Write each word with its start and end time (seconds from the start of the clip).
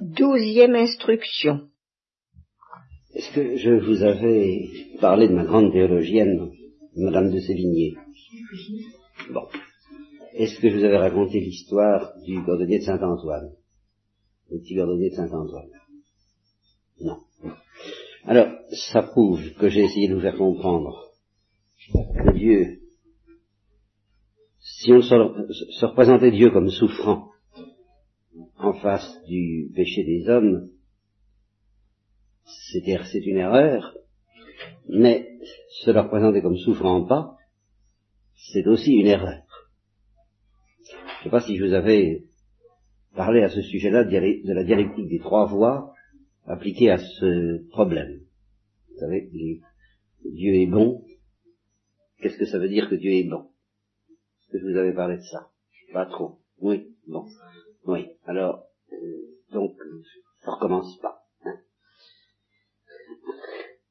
Douzième 0.00 0.74
instruction. 0.74 1.68
Est-ce 3.14 3.32
que 3.32 3.56
je 3.56 3.70
vous 3.70 4.02
avais 4.02 4.68
parlé 5.00 5.28
de 5.28 5.34
ma 5.34 5.44
grande 5.44 5.72
théologienne, 5.72 6.50
Madame 6.96 7.30
de 7.30 7.38
Sévigné? 7.40 7.94
Bon. 9.32 9.46
Est-ce 10.34 10.60
que 10.60 10.68
je 10.68 10.78
vous 10.78 10.84
avais 10.84 10.98
raconté 10.98 11.38
l'histoire 11.40 12.12
du 12.26 12.42
cordonnier 12.42 12.78
de 12.78 12.84
Saint-Antoine? 12.84 13.52
Le 14.50 14.58
petit 14.58 14.74
cordonnier 14.74 15.10
de 15.10 15.14
Saint-Antoine 15.14 15.70
Non. 17.00 17.18
Alors, 18.24 18.48
ça 18.90 19.02
prouve 19.02 19.42
que 19.60 19.68
j'ai 19.68 19.84
essayé 19.84 20.08
de 20.08 20.14
vous 20.14 20.20
faire 20.20 20.36
comprendre 20.36 21.12
que 21.92 22.32
Dieu, 22.32 22.80
si 24.60 24.92
on 24.92 25.02
se 25.02 25.84
représentait 25.84 26.32
Dieu 26.32 26.50
comme 26.50 26.70
souffrant, 26.70 27.33
en 28.66 28.72
face 28.74 29.22
du 29.26 29.70
péché 29.74 30.04
des 30.04 30.28
hommes, 30.28 30.70
c'est 32.72 33.26
une 33.26 33.36
erreur, 33.36 33.96
mais 34.88 35.38
se 35.82 35.90
leur 35.90 36.08
présenter 36.08 36.42
comme 36.42 36.56
souffrant 36.56 37.04
pas, 37.04 37.36
c'est 38.52 38.66
aussi 38.66 38.92
une 38.92 39.06
erreur. 39.06 39.42
Je 40.86 40.94
ne 40.94 41.24
sais 41.24 41.30
pas 41.30 41.40
si 41.40 41.56
je 41.56 41.64
vous 41.64 41.72
avais 41.72 42.24
parlé 43.14 43.42
à 43.42 43.48
ce 43.48 43.62
sujet-là 43.62 44.04
de 44.04 44.52
la 44.52 44.64
dialectique 44.64 45.08
des 45.08 45.20
trois 45.20 45.46
voies 45.46 45.94
appliquée 46.46 46.90
à 46.90 46.98
ce 46.98 47.66
problème. 47.70 48.20
Vous 48.90 48.98
savez, 48.98 49.30
Dieu 50.24 50.54
est 50.54 50.66
bon. 50.66 51.04
Qu'est-ce 52.20 52.38
que 52.38 52.46
ça 52.46 52.58
veut 52.58 52.68
dire 52.68 52.88
que 52.88 52.94
Dieu 52.94 53.12
est 53.12 53.28
bon? 53.28 53.50
Est-ce 54.40 54.52
que 54.52 54.58
je 54.58 54.64
vous 54.70 54.78
avais 54.78 54.92
parlé 54.92 55.16
de 55.16 55.22
ça? 55.22 55.48
Pas 55.92 56.06
trop. 56.06 56.38
Oui, 56.60 56.94
bon. 57.06 57.26
Oui, 57.86 58.06
alors, 58.24 58.63
donc, 59.52 59.72
ça 60.40 60.52
recommence 60.52 60.98
pas. 61.00 61.22
Hein. 61.44 61.56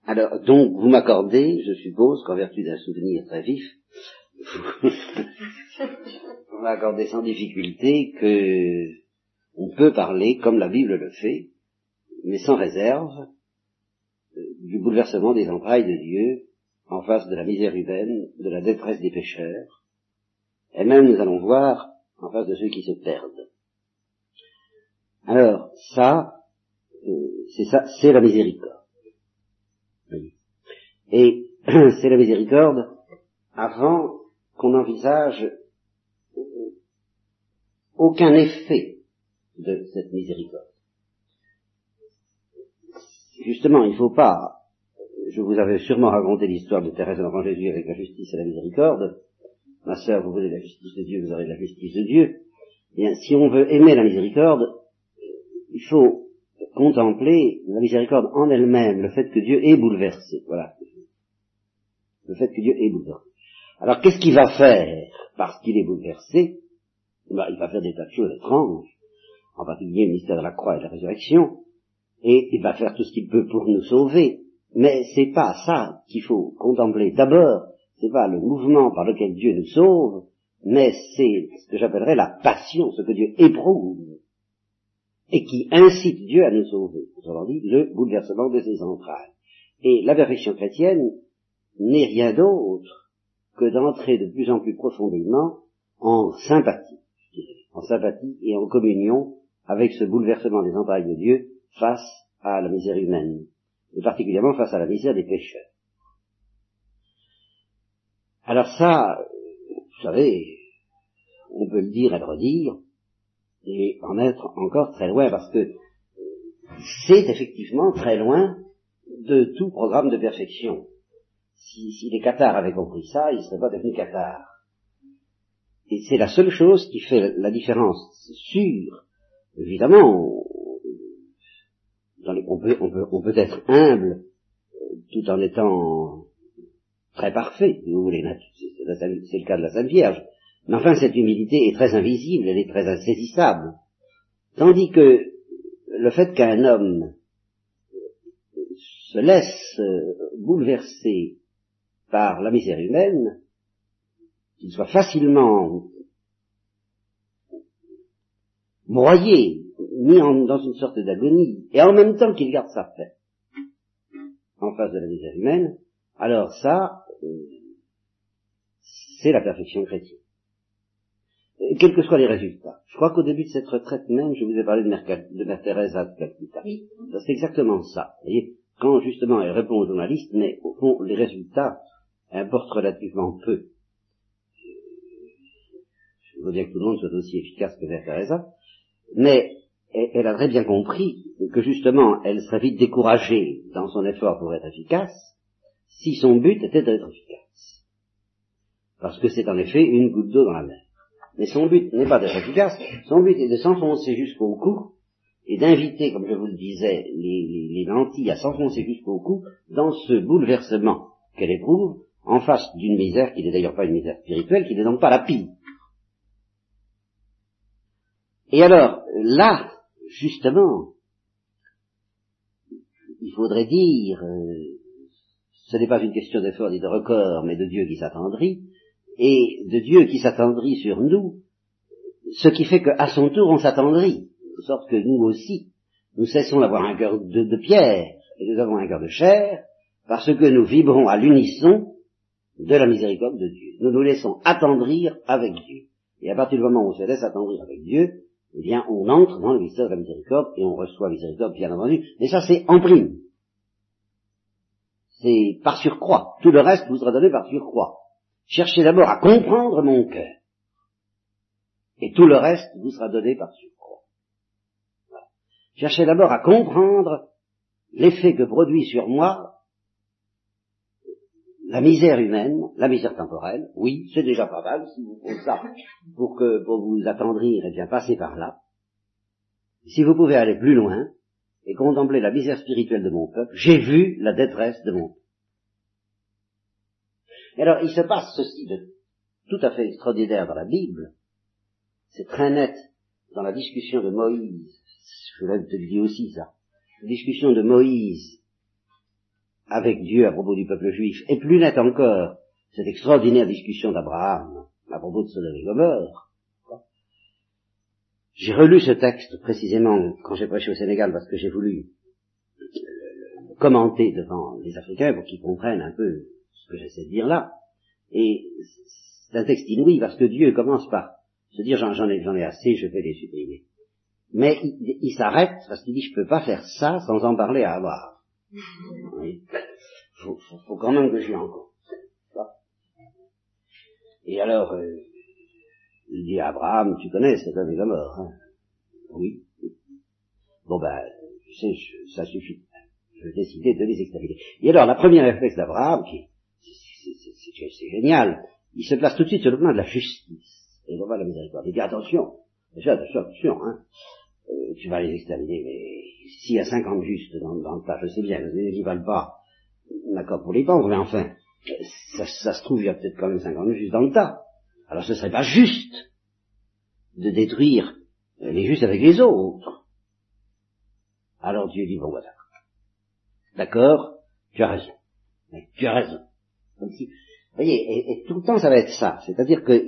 Alors, 0.05 0.39
donc, 0.41 0.73
vous 0.73 0.89
m'accordez, 0.89 1.61
je 1.65 1.73
suppose, 1.73 2.23
qu'en 2.25 2.35
vertu 2.35 2.63
d'un 2.63 2.77
souvenir 2.77 3.25
très 3.25 3.41
vif, 3.41 3.63
vous 6.51 6.59
m'accordez 6.61 7.07
sans 7.07 7.21
difficulté 7.21 8.13
que 8.19 9.03
on 9.55 9.69
peut 9.75 9.93
parler, 9.93 10.37
comme 10.37 10.59
la 10.59 10.69
Bible 10.69 10.95
le 10.95 11.11
fait, 11.11 11.49
mais 12.23 12.39
sans 12.39 12.55
réserve, 12.55 13.27
euh, 14.37 14.41
du 14.61 14.79
bouleversement 14.79 15.33
des 15.33 15.49
entrailles 15.49 15.85
de 15.85 15.97
Dieu 15.97 16.47
en 16.87 17.03
face 17.03 17.27
de 17.27 17.35
la 17.35 17.43
misère 17.43 17.75
humaine, 17.75 18.29
de 18.39 18.49
la 18.49 18.61
détresse 18.61 18.99
des 18.99 19.11
pécheurs, 19.11 19.83
et 20.73 20.83
même 20.83 21.07
nous 21.07 21.21
allons 21.21 21.39
voir 21.39 21.89
en 22.17 22.31
face 22.31 22.47
de 22.47 22.55
ceux 22.55 22.69
qui 22.69 22.83
se 22.83 22.99
perdent. 23.03 23.49
Alors, 25.25 25.71
ça, 25.95 26.33
euh, 27.07 27.45
c'est 27.55 27.65
ça, 27.65 27.85
c'est 28.01 28.11
la 28.11 28.21
miséricorde. 28.21 28.73
Et 31.11 31.47
c'est 31.65 32.09
la 32.09 32.17
miséricorde 32.17 32.89
avant 33.53 34.19
qu'on 34.57 34.73
envisage 34.73 35.43
euh, 36.37 36.41
aucun 37.95 38.33
effet 38.33 38.97
de 39.57 39.85
cette 39.93 40.11
miséricorde. 40.11 40.67
Justement, 43.45 43.83
il 43.83 43.91
ne 43.91 43.97
faut 43.97 44.09
pas, 44.09 44.63
je 45.29 45.41
vous 45.41 45.59
avais 45.59 45.79
sûrement 45.79 46.09
raconté 46.09 46.47
l'histoire 46.47 46.81
de 46.81 46.91
Thérèse 46.91 47.17
de 47.17 47.23
l'Enfant 47.23 47.43
Jésus 47.43 47.69
avec 47.69 47.85
la 47.85 47.93
justice 47.93 48.33
et 48.33 48.37
la 48.37 48.45
miséricorde. 48.45 49.21
Ma 49.85 49.95
sœur, 49.95 50.23
vous 50.23 50.31
voulez 50.31 50.49
la 50.49 50.59
justice 50.59 50.95
de 50.95 51.03
Dieu, 51.03 51.25
vous 51.25 51.33
aurez 51.33 51.45
la 51.45 51.57
justice 51.57 51.93
de 51.93 52.03
Dieu. 52.03 52.35
Bien, 52.95 53.13
si 53.15 53.35
on 53.35 53.49
veut 53.49 53.71
aimer 53.71 53.95
la 53.95 54.03
miséricorde, 54.03 54.61
il 55.83 55.89
faut 55.89 56.27
contempler 56.75 57.61
la 57.67 57.79
miséricorde 57.79 58.31
en 58.33 58.49
elle-même, 58.49 59.01
le 59.01 59.09
fait 59.09 59.29
que 59.29 59.39
Dieu 59.39 59.63
est 59.63 59.75
bouleversé. 59.75 60.43
Voilà. 60.47 60.73
Le 62.27 62.35
fait 62.35 62.49
que 62.49 62.61
Dieu 62.61 62.73
est 62.77 62.89
bouleversé. 62.89 63.29
Alors 63.79 63.99
qu'est-ce 63.99 64.19
qu'il 64.19 64.33
va 64.33 64.47
faire? 64.57 65.09
Parce 65.35 65.59
qu'il 65.61 65.77
est 65.77 65.83
bouleversé 65.83 66.59
ben, 67.29 67.45
Il 67.49 67.59
va 67.59 67.69
faire 67.69 67.81
des 67.81 67.93
tas 67.93 68.05
de 68.05 68.11
choses 68.11 68.31
étranges, 68.37 68.87
en 69.57 69.65
particulier 69.65 70.05
le 70.05 70.13
mystère 70.13 70.37
de 70.37 70.41
la 70.41 70.51
croix 70.51 70.75
et 70.75 70.79
de 70.79 70.83
la 70.83 70.89
résurrection, 70.89 71.57
et 72.23 72.49
il 72.53 72.61
va 72.61 72.73
faire 72.73 72.93
tout 72.95 73.03
ce 73.03 73.11
qu'il 73.11 73.27
peut 73.27 73.45
pour 73.47 73.65
nous 73.65 73.83
sauver. 73.83 74.39
Mais 74.75 75.03
c'est 75.13 75.31
pas 75.33 75.53
ça 75.65 76.01
qu'il 76.07 76.23
faut 76.23 76.53
contempler. 76.57 77.11
D'abord, 77.11 77.65
c'est 77.97 78.11
pas 78.11 78.27
le 78.27 78.39
mouvement 78.39 78.91
par 78.91 79.03
lequel 79.03 79.35
Dieu 79.35 79.53
nous 79.53 79.67
sauve, 79.67 80.25
mais 80.63 80.93
c'est 81.15 81.49
ce 81.59 81.67
que 81.69 81.77
j'appellerais 81.77 82.15
la 82.15 82.37
passion, 82.41 82.91
ce 82.91 83.01
que 83.01 83.11
Dieu 83.11 83.33
éprouve 83.37 84.13
et 85.31 85.45
qui 85.45 85.67
incite 85.71 86.17
Dieu 86.25 86.45
à 86.45 86.51
nous 86.51 86.65
sauver. 86.65 87.07
Autrement 87.15 87.45
dit, 87.45 87.61
le 87.63 87.93
bouleversement 87.93 88.49
de 88.49 88.59
ses 88.61 88.81
entrailles. 88.81 89.31
Et 89.83 90.01
la 90.03 90.15
perfection 90.15 90.53
chrétienne 90.53 91.11
n'est 91.79 92.05
rien 92.05 92.33
d'autre 92.33 93.11
que 93.57 93.65
d'entrer 93.65 94.17
de 94.17 94.31
plus 94.31 94.49
en 94.49 94.59
plus 94.59 94.75
profondément 94.75 95.59
en 95.99 96.33
sympathie, 96.47 96.99
en 97.73 97.81
sympathie 97.81 98.37
et 98.41 98.55
en 98.55 98.67
communion 98.67 99.35
avec 99.65 99.93
ce 99.93 100.03
bouleversement 100.03 100.63
des 100.63 100.75
entrailles 100.75 101.07
de 101.07 101.15
Dieu 101.15 101.47
face 101.79 102.05
à 102.41 102.61
la 102.61 102.69
misère 102.69 102.97
humaine, 102.97 103.45
et 103.95 104.01
particulièrement 104.01 104.53
face 104.55 104.73
à 104.73 104.79
la 104.79 104.85
misère 104.85 105.13
des 105.13 105.23
pécheurs. 105.23 105.69
Alors 108.43 108.67
ça, 108.77 109.25
vous 109.69 110.03
savez, 110.03 110.57
on 111.51 111.69
peut 111.69 111.79
le 111.79 111.91
dire 111.91 112.13
et 112.13 112.19
le 112.19 112.25
redire, 112.25 112.75
et 113.65 113.99
en 114.01 114.17
être 114.17 114.53
encore 114.57 114.91
très 114.93 115.07
loin, 115.07 115.29
parce 115.29 115.49
que 115.51 115.73
c'est 117.07 117.29
effectivement 117.29 117.91
très 117.91 118.17
loin 118.17 118.57
de 119.19 119.53
tout 119.57 119.69
programme 119.69 120.09
de 120.09 120.17
perfection. 120.17 120.87
Si, 121.55 122.09
les 122.11 122.19
cathares 122.19 122.57
avaient 122.57 122.73
compris 122.73 123.05
ça, 123.07 123.31
ils 123.31 123.37
ne 123.37 123.41
seraient 123.41 123.59
pas 123.59 123.69
devenus 123.69 123.95
cathares. 123.95 124.47
Et 125.89 126.01
c'est 126.09 126.17
la 126.17 126.27
seule 126.27 126.49
chose 126.49 126.89
qui 126.89 126.99
fait 126.99 127.33
la 127.37 127.51
différence 127.51 127.97
sûre. 128.51 129.05
Évidemment, 129.57 130.45
on, 132.25 132.59
peut, 132.59 132.77
on, 132.79 133.21
peut, 133.21 133.37
être 133.37 133.61
humble 133.67 134.23
tout 135.11 135.29
en 135.29 135.39
étant 135.41 136.25
très 137.13 137.33
parfait, 137.33 137.81
si 137.83 137.91
vous 137.91 138.03
voulez. 138.03 138.23
C'est 138.55 139.37
le 139.37 139.45
cas 139.45 139.57
de 139.57 139.63
la 139.63 139.69
Sainte 139.69 139.87
Vierge. 139.87 140.21
Mais 140.67 140.75
enfin, 140.75 140.95
cette 140.95 141.15
humilité 141.15 141.67
est 141.67 141.75
très 141.75 141.93
invisible, 141.93 142.47
elle 142.47 142.57
est 142.57 142.69
très 142.69 142.87
insaisissable. 142.87 143.73
Tandis 144.55 144.91
que 144.91 145.33
le 145.87 146.11
fait 146.11 146.33
qu'un 146.33 146.63
homme 146.63 147.13
se 149.11 149.19
laisse 149.19 149.79
bouleverser 150.39 151.37
par 152.09 152.41
la 152.41 152.51
misère 152.51 152.79
humaine, 152.79 153.41
qu'il 154.57 154.71
soit 154.71 154.87
facilement 154.87 155.87
broyé, 158.87 159.65
mis 159.97 160.19
dans 160.19 160.59
une 160.59 160.75
sorte 160.75 160.99
d'agonie, 160.99 161.67
et 161.71 161.81
en 161.81 161.93
même 161.93 162.15
temps 162.17 162.33
qu'il 162.33 162.51
garde 162.51 162.69
sa 162.69 162.83
paix 162.83 163.13
en 164.59 164.75
face 164.75 164.93
de 164.93 164.99
la 164.99 165.07
misère 165.07 165.35
humaine, 165.35 165.77
alors 166.17 166.53
ça, 166.61 167.05
euh, 167.23 167.27
c'est 169.21 169.31
la 169.31 169.41
perfection 169.41 169.83
chrétienne 169.83 170.22
quels 171.79 171.95
que 171.95 172.01
soient 172.03 172.17
les 172.17 172.27
résultats. 172.27 172.81
Je 172.87 172.95
crois 172.95 173.11
qu'au 173.11 173.23
début 173.23 173.43
de 173.43 173.49
cette 173.49 173.67
retraite 173.67 174.09
même, 174.09 174.33
je 174.35 174.45
vous 174.45 174.57
ai 174.57 174.63
parlé 174.63 174.83
de 174.83 174.89
Mère, 174.89 175.03
de 175.05 175.43
Mère 175.43 175.61
Teresa 175.61 176.05
de 176.05 176.17
Calcutta. 176.17 176.61
Oui. 176.65 176.87
C'est 177.25 177.31
exactement 177.31 177.81
ça. 177.83 178.15
Vous 178.21 178.29
voyez, 178.29 178.53
quand 178.79 178.99
justement 179.01 179.41
elle 179.41 179.51
répond 179.51 179.75
aux 179.75 179.87
journalistes, 179.87 180.33
mais 180.33 180.59
au 180.63 180.73
fond, 180.75 181.01
les 181.03 181.15
résultats 181.15 181.79
importent 182.31 182.71
relativement 182.71 183.39
peu. 183.45 183.67
Je 186.21 186.41
veux 186.43 186.51
dire 186.51 186.67
que 186.67 186.73
tout 186.73 186.79
le 186.79 186.85
monde 186.85 186.99
soit 186.99 187.13
aussi 187.13 187.39
efficace 187.39 187.77
que 187.79 187.85
Mère 187.85 188.03
Teresa, 188.03 188.47
mais 189.15 189.57
elle 189.93 190.27
a 190.27 190.33
très 190.33 190.49
bien 190.49 190.63
compris 190.63 191.23
que 191.53 191.61
justement, 191.61 192.21
elle 192.23 192.41
serait 192.41 192.59
vite 192.59 192.79
découragée 192.79 193.61
dans 193.73 193.87
son 193.87 194.03
effort 194.05 194.39
pour 194.39 194.53
être 194.53 194.65
efficace, 194.65 195.13
si 195.87 196.15
son 196.15 196.37
but 196.37 196.61
était 196.63 196.81
d'être 196.81 197.07
efficace. 197.07 197.85
Parce 198.99 199.19
que 199.19 199.29
c'est 199.29 199.47
en 199.47 199.57
effet 199.57 199.83
une 199.83 200.11
goutte 200.11 200.29
d'eau 200.29 200.45
dans 200.45 200.53
la 200.53 200.63
mer. 200.63 200.82
Mais 201.37 201.47
son 201.47 201.67
but 201.67 201.91
n'est 201.93 202.07
pas 202.07 202.19
d'être 202.19 202.35
efficace, 202.35 202.77
son 203.07 203.21
but 203.21 203.35
est 203.37 203.49
de 203.49 203.57
s'enfoncer 203.57 204.15
jusqu'au 204.15 204.55
cou 204.55 204.93
et 205.45 205.57
d'inviter, 205.57 206.13
comme 206.13 206.27
je 206.27 206.35
vous 206.35 206.45
le 206.45 206.55
disais, 206.55 207.05
les, 207.15 207.69
les, 207.71 207.85
lentilles 207.85 208.31
à 208.31 208.35
s'enfoncer 208.35 208.83
jusqu'au 208.83 209.19
cou 209.19 209.43
dans 209.69 209.91
ce 209.91 210.19
bouleversement 210.19 211.09
qu'elle 211.35 211.51
éprouve 211.51 212.03
en 212.23 212.39
face 212.39 212.65
d'une 212.77 212.97
misère 212.97 213.33
qui 213.33 213.43
n'est 213.43 213.51
d'ailleurs 213.51 213.75
pas 213.75 213.85
une 213.85 213.93
misère 213.93 214.17
spirituelle, 214.19 214.67
qui 214.67 214.75
n'est 214.75 214.83
donc 214.83 215.01
pas 215.01 215.09
la 215.09 215.19
pire. 215.19 215.47
Et 218.51 218.61
alors, 218.61 219.01
là, 219.23 219.71
justement, 220.07 220.93
il 223.19 223.33
faudrait 223.35 223.65
dire, 223.65 224.23
euh, 224.23 224.77
ce 225.51 225.77
n'est 225.77 225.87
pas 225.87 226.01
une 226.01 226.13
question 226.13 226.41
d'effort 226.41 226.69
ni 226.69 226.79
de 226.79 226.87
record, 226.87 227.43
mais 227.43 227.55
de 227.55 227.65
Dieu 227.65 227.85
qui 227.87 227.95
s'attendrit, 227.95 228.61
et 229.17 229.65
de 229.65 229.79
Dieu 229.79 230.05
qui 230.05 230.19
s'attendrit 230.19 230.77
sur 230.77 230.99
nous, 231.01 231.35
ce 232.31 232.49
qui 232.49 232.65
fait 232.65 232.81
qu'à 232.81 233.07
son 233.07 233.29
tour 233.29 233.49
on 233.49 233.57
s'attendrit, 233.57 234.29
de 234.57 234.61
sorte 234.63 234.89
que 234.89 234.95
nous 234.95 235.23
aussi, 235.23 235.69
Nous 236.15 236.25
cessons 236.25 236.59
d'avoir 236.59 236.83
un 236.83 236.95
cœur 236.95 237.19
de, 237.19 237.57
pierre 237.57 238.05
et 238.39 238.47
nous 238.47 238.59
avons 238.59 238.77
un 238.77 238.87
cœur 238.87 239.01
de 239.01 239.07
chair 239.07 239.63
parce 240.07 240.31
que 240.31 240.45
nous 240.45 240.65
vibrons 240.65 241.07
à 241.07 241.17
l'unisson 241.17 241.93
de 242.59 242.75
la 242.75 242.85
miséricorde 242.85 243.39
de 243.39 243.47
Dieu. 243.47 243.73
Nous 243.81 243.91
nous 243.91 244.01
laissons 244.01 244.39
attendrir 244.45 245.17
avec 245.25 245.53
Dieu. 245.53 245.87
Et 246.21 246.29
à 246.29 246.35
partir 246.35 246.59
du 246.59 246.63
moment 246.63 246.85
où 246.85 246.89
on 246.89 246.93
se 246.93 247.03
laisse 247.03 247.23
attendrir 247.23 247.63
avec 247.63 247.81
Dieu, 247.81 248.25
eh 248.53 248.61
bien, 248.61 248.85
on 248.89 249.09
entre 249.09 249.39
dans 249.39 249.53
le 249.53 249.59
mystère 249.59 249.85
de 249.85 249.91
la 249.91 250.01
miséricorde 250.01 250.53
et 250.55 250.63
on 250.63 250.75
reçoit 250.75 251.07
la 251.07 251.15
miséricorde, 251.15 251.53
bien 251.53 251.71
entendu. 251.71 252.05
Mais 252.19 252.27
ça, 252.27 252.41
c'est 252.41 252.63
en 252.67 252.79
prime. 252.79 253.17
C'est 255.21 255.59
par 255.63 255.77
surcroît. 255.77 256.35
Tout 256.43 256.51
le 256.51 256.61
reste 256.61 256.87
vous 256.87 256.97
sera 256.97 257.11
donné 257.11 257.31
par 257.31 257.47
surcroît. 257.47 258.02
Cherchez 258.47 258.83
d'abord 258.83 259.09
à 259.09 259.19
comprendre 259.19 259.81
mon 259.81 260.07
cœur. 260.07 260.35
Et 261.99 262.11
tout 262.13 262.27
le 262.27 262.37
reste 262.37 262.69
vous 262.77 262.91
sera 262.91 263.09
donné 263.09 263.35
par 263.35 263.51
surcroît. 263.53 264.03
Cherchez 265.75 266.05
d'abord 266.05 266.31
à 266.31 266.39
comprendre 266.39 267.29
l'effet 267.93 268.35
que 268.35 268.43
produit 268.43 268.85
sur 268.85 269.07
moi 269.07 269.53
la 271.73 271.81
misère 271.81 272.19
humaine, 272.19 272.69
la 272.77 272.87
misère 272.87 273.15
temporelle, 273.15 273.69
oui, 273.75 274.11
c'est 274.13 274.21
déjà 274.21 274.45
pas 274.45 274.61
mal, 274.61 274.87
si 274.93 275.01
vous 275.01 275.19
faites 275.25 275.41
ça 275.43 275.59
pour 276.15 276.35
que, 276.35 276.63
pour 276.63 276.81
vous 276.81 277.01
attendrir, 277.07 277.65
et 277.65 277.71
bien 277.71 277.87
passez 277.87 278.15
par 278.15 278.35
là. 278.35 278.57
Si 279.87 280.03
vous 280.03 280.13
pouvez 280.13 280.35
aller 280.35 280.55
plus 280.59 280.75
loin 280.75 281.07
et 281.65 281.73
contempler 281.73 282.19
la 282.19 282.31
misère 282.31 282.59
spirituelle 282.59 283.03
de 283.03 283.09
mon 283.09 283.27
peuple, 283.27 283.55
j'ai 283.55 283.79
vu 283.79 284.17
la 284.21 284.33
détresse 284.33 284.83
de 284.83 284.91
mon 284.91 285.07
peuple. 285.09 285.22
Et 287.57 287.61
alors, 287.61 287.83
il 287.83 287.89
se 287.89 288.01
passe 288.01 288.33
ceci 288.35 288.65
de 288.67 288.93
tout 289.49 289.63
à 289.65 289.71
fait 289.71 289.87
extraordinaire 289.87 290.47
dans 290.47 290.55
la 290.55 290.65
Bible. 290.65 291.13
C'est 292.09 292.27
très 292.27 292.49
net 292.49 292.75
dans 293.35 293.43
la 293.43 293.51
discussion 293.51 294.01
de 294.03 294.09
Moïse. 294.09 294.81
Je 295.37 295.45
voulais 295.45 295.63
te 295.65 295.75
le 295.75 295.87
dire 295.87 296.03
aussi, 296.03 296.31
ça. 296.31 296.53
La 297.01 297.07
discussion 297.07 297.51
de 297.51 297.61
Moïse 297.61 298.39
avec 299.67 300.01
Dieu 300.03 300.27
à 300.27 300.31
propos 300.31 300.55
du 300.55 300.65
peuple 300.65 300.91
juif, 300.91 301.17
et 301.29 301.39
plus 301.39 301.57
net 301.59 301.77
encore, 301.77 302.37
cette 302.73 302.87
extraordinaire 302.87 303.47
discussion 303.47 303.91
d'Abraham 303.91 304.65
à 304.91 304.99
propos 304.99 305.23
de 305.23 305.29
Sodome 305.29 305.55
et 305.55 305.63
Gomorre. 305.63 306.31
J'ai 308.35 308.53
relu 308.53 308.79
ce 308.79 308.91
texte 308.91 309.39
précisément 309.41 310.15
quand 310.23 310.35
j'ai 310.35 310.47
prêché 310.47 310.71
au 310.71 310.75
Sénégal 310.75 311.11
parce 311.11 311.27
que 311.27 311.37
j'ai 311.37 311.49
voulu 311.49 311.85
commenter 313.59 314.11
devant 314.11 314.57
les 314.63 314.75
Africains 314.77 315.13
pour 315.13 315.23
qu'ils 315.23 315.41
comprennent 315.41 315.81
un 315.81 315.91
peu 315.91 316.25
ce 316.63 316.71
que 316.71 316.77
j'essaie 316.77 317.05
de 317.05 317.09
dire 317.09 317.27
là. 317.27 317.51
Et 318.11 318.47
c'est 319.29 319.37
un 319.37 319.45
texte 319.45 319.67
inouï 319.67 319.99
parce 319.99 320.15
que 320.17 320.25
Dieu 320.25 320.51
commence 320.53 320.87
par 320.89 321.09
se 321.51 321.61
dire 321.61 321.77
j'en 321.77 322.09
ai, 322.09 322.17
ai 322.17 322.43
assez, 322.43 322.75
je 322.75 322.87
vais 322.87 323.01
les 323.01 323.13
supprimer. 323.13 323.63
Mais 324.33 324.59
il, 324.63 325.13
s'arrête 325.15 325.59
parce 325.67 325.83
qu'il 325.83 325.93
dit 325.93 326.01
je 326.01 326.15
peux 326.15 326.27
pas 326.27 326.43
faire 326.43 326.63
ça 326.79 326.99
sans 327.05 327.23
en 327.23 327.35
parler 327.35 327.63
à 327.63 327.73
avoir. 327.73 328.23
Oui. 329.19 329.43
Faut, 330.23 330.37
faut, 330.67 330.77
quand 330.77 330.91
même 330.91 331.11
que 331.11 331.19
je 331.19 331.33
encore. 331.33 331.71
Et 334.25 334.39
alors, 334.39 334.71
euh, 334.71 334.95
il 336.09 336.25
dit 336.25 336.39
à 336.39 336.47
Abraham, 336.47 336.97
tu 337.01 337.09
connais 337.09 337.35
cet 337.37 337.57
homme 337.57 337.69
est 337.69 337.85
mort, 337.85 338.19
hein? 338.19 338.29
Oui. 339.09 339.43
Bon 340.65 340.79
ben, 340.79 341.01
tu 341.45 341.53
sais, 341.53 341.73
ça 342.15 342.25
suffit. 342.25 342.61
Je 343.19 343.25
vais 343.25 343.33
décider 343.33 343.73
de 343.73 343.83
les 343.85 344.01
exterminer. 344.01 344.37
Et 344.61 344.69
alors, 344.69 344.85
la 344.85 344.95
première 344.95 345.25
réflexe 345.25 345.55
d'Abraham, 345.55 346.03
qui 346.09 346.27
c'est 347.57 347.89
génial, 347.89 348.43
il 348.75 348.83
se 348.83 348.95
place 348.95 349.15
tout 349.15 349.23
de 349.23 349.29
suite 349.29 349.41
sur 349.41 349.51
le 349.51 349.57
plan 349.57 349.71
de 349.71 349.77
la 349.77 349.85
justice. 349.85 350.81
Et 350.87 350.97
non 350.97 351.07
pas 351.07 351.17
la 351.17 351.25
miséricorde. 351.25 351.65
Il 351.67 351.73
dit 351.73 351.81
attention, 351.81 352.33
attention, 352.71 352.91
attention, 352.91 353.63
hein. 353.63 353.79
Euh, 354.49 354.73
tu 354.77 354.89
vas 354.89 355.01
les 355.01 355.13
exterminer, 355.13 355.63
mais 355.63 356.29
s'il 356.41 356.55
y 356.55 356.59
a 356.59 356.65
50 356.65 357.03
justes 357.03 357.35
dans, 357.41 357.53
le 357.53 357.85
tas, 357.85 357.97
je 358.01 358.07
sais 358.07 358.21
bien, 358.21 358.39
ils 358.41 358.79
ne 358.79 358.83
valent 358.83 359.05
pas, 359.05 359.35
d'accord 360.13 360.43
pour 360.43 360.53
les 360.53 360.65
pauvres, 360.65 360.89
mais 360.89 360.97
enfin, 360.97 361.33
ça, 362.25 362.53
se 362.53 362.63
trouve, 362.63 362.81
il 362.81 362.85
y 362.85 362.89
a 362.89 362.93
peut-être 362.93 363.17
quand 363.17 363.29
même 363.29 363.39
50 363.39 363.71
justes 363.73 363.93
dans 363.93 364.01
le 364.01 364.11
tas. 364.11 364.41
Alors 364.89 365.03
ce 365.03 365.15
serait 365.15 365.31
pas 365.31 365.43
juste 365.43 365.95
de 367.15 367.29
détruire 367.29 367.95
les 368.39 368.65
justes 368.65 368.83
avec 368.83 369.01
les 369.01 369.21
autres. 369.21 369.85
Alors 371.39 371.69
Dieu 371.69 371.85
dit, 371.85 371.97
bon 371.97 372.09
voilà. 372.09 372.29
D'accord, 373.55 374.15
tu 374.53 374.63
as 374.63 374.71
raison. 374.71 374.93
tu 375.75 375.87
as 375.87 375.93
raison. 375.93 376.19
vous 376.79 376.89
voyez, 377.55 378.11
et, 378.11 378.23
tout 378.27 378.35
le 378.35 378.43
temps 378.43 378.57
ça 378.57 378.69
va 378.69 378.77
être 378.77 378.93
ça. 378.99 379.19
C'est-à-dire 379.25 379.63
que 379.63 379.83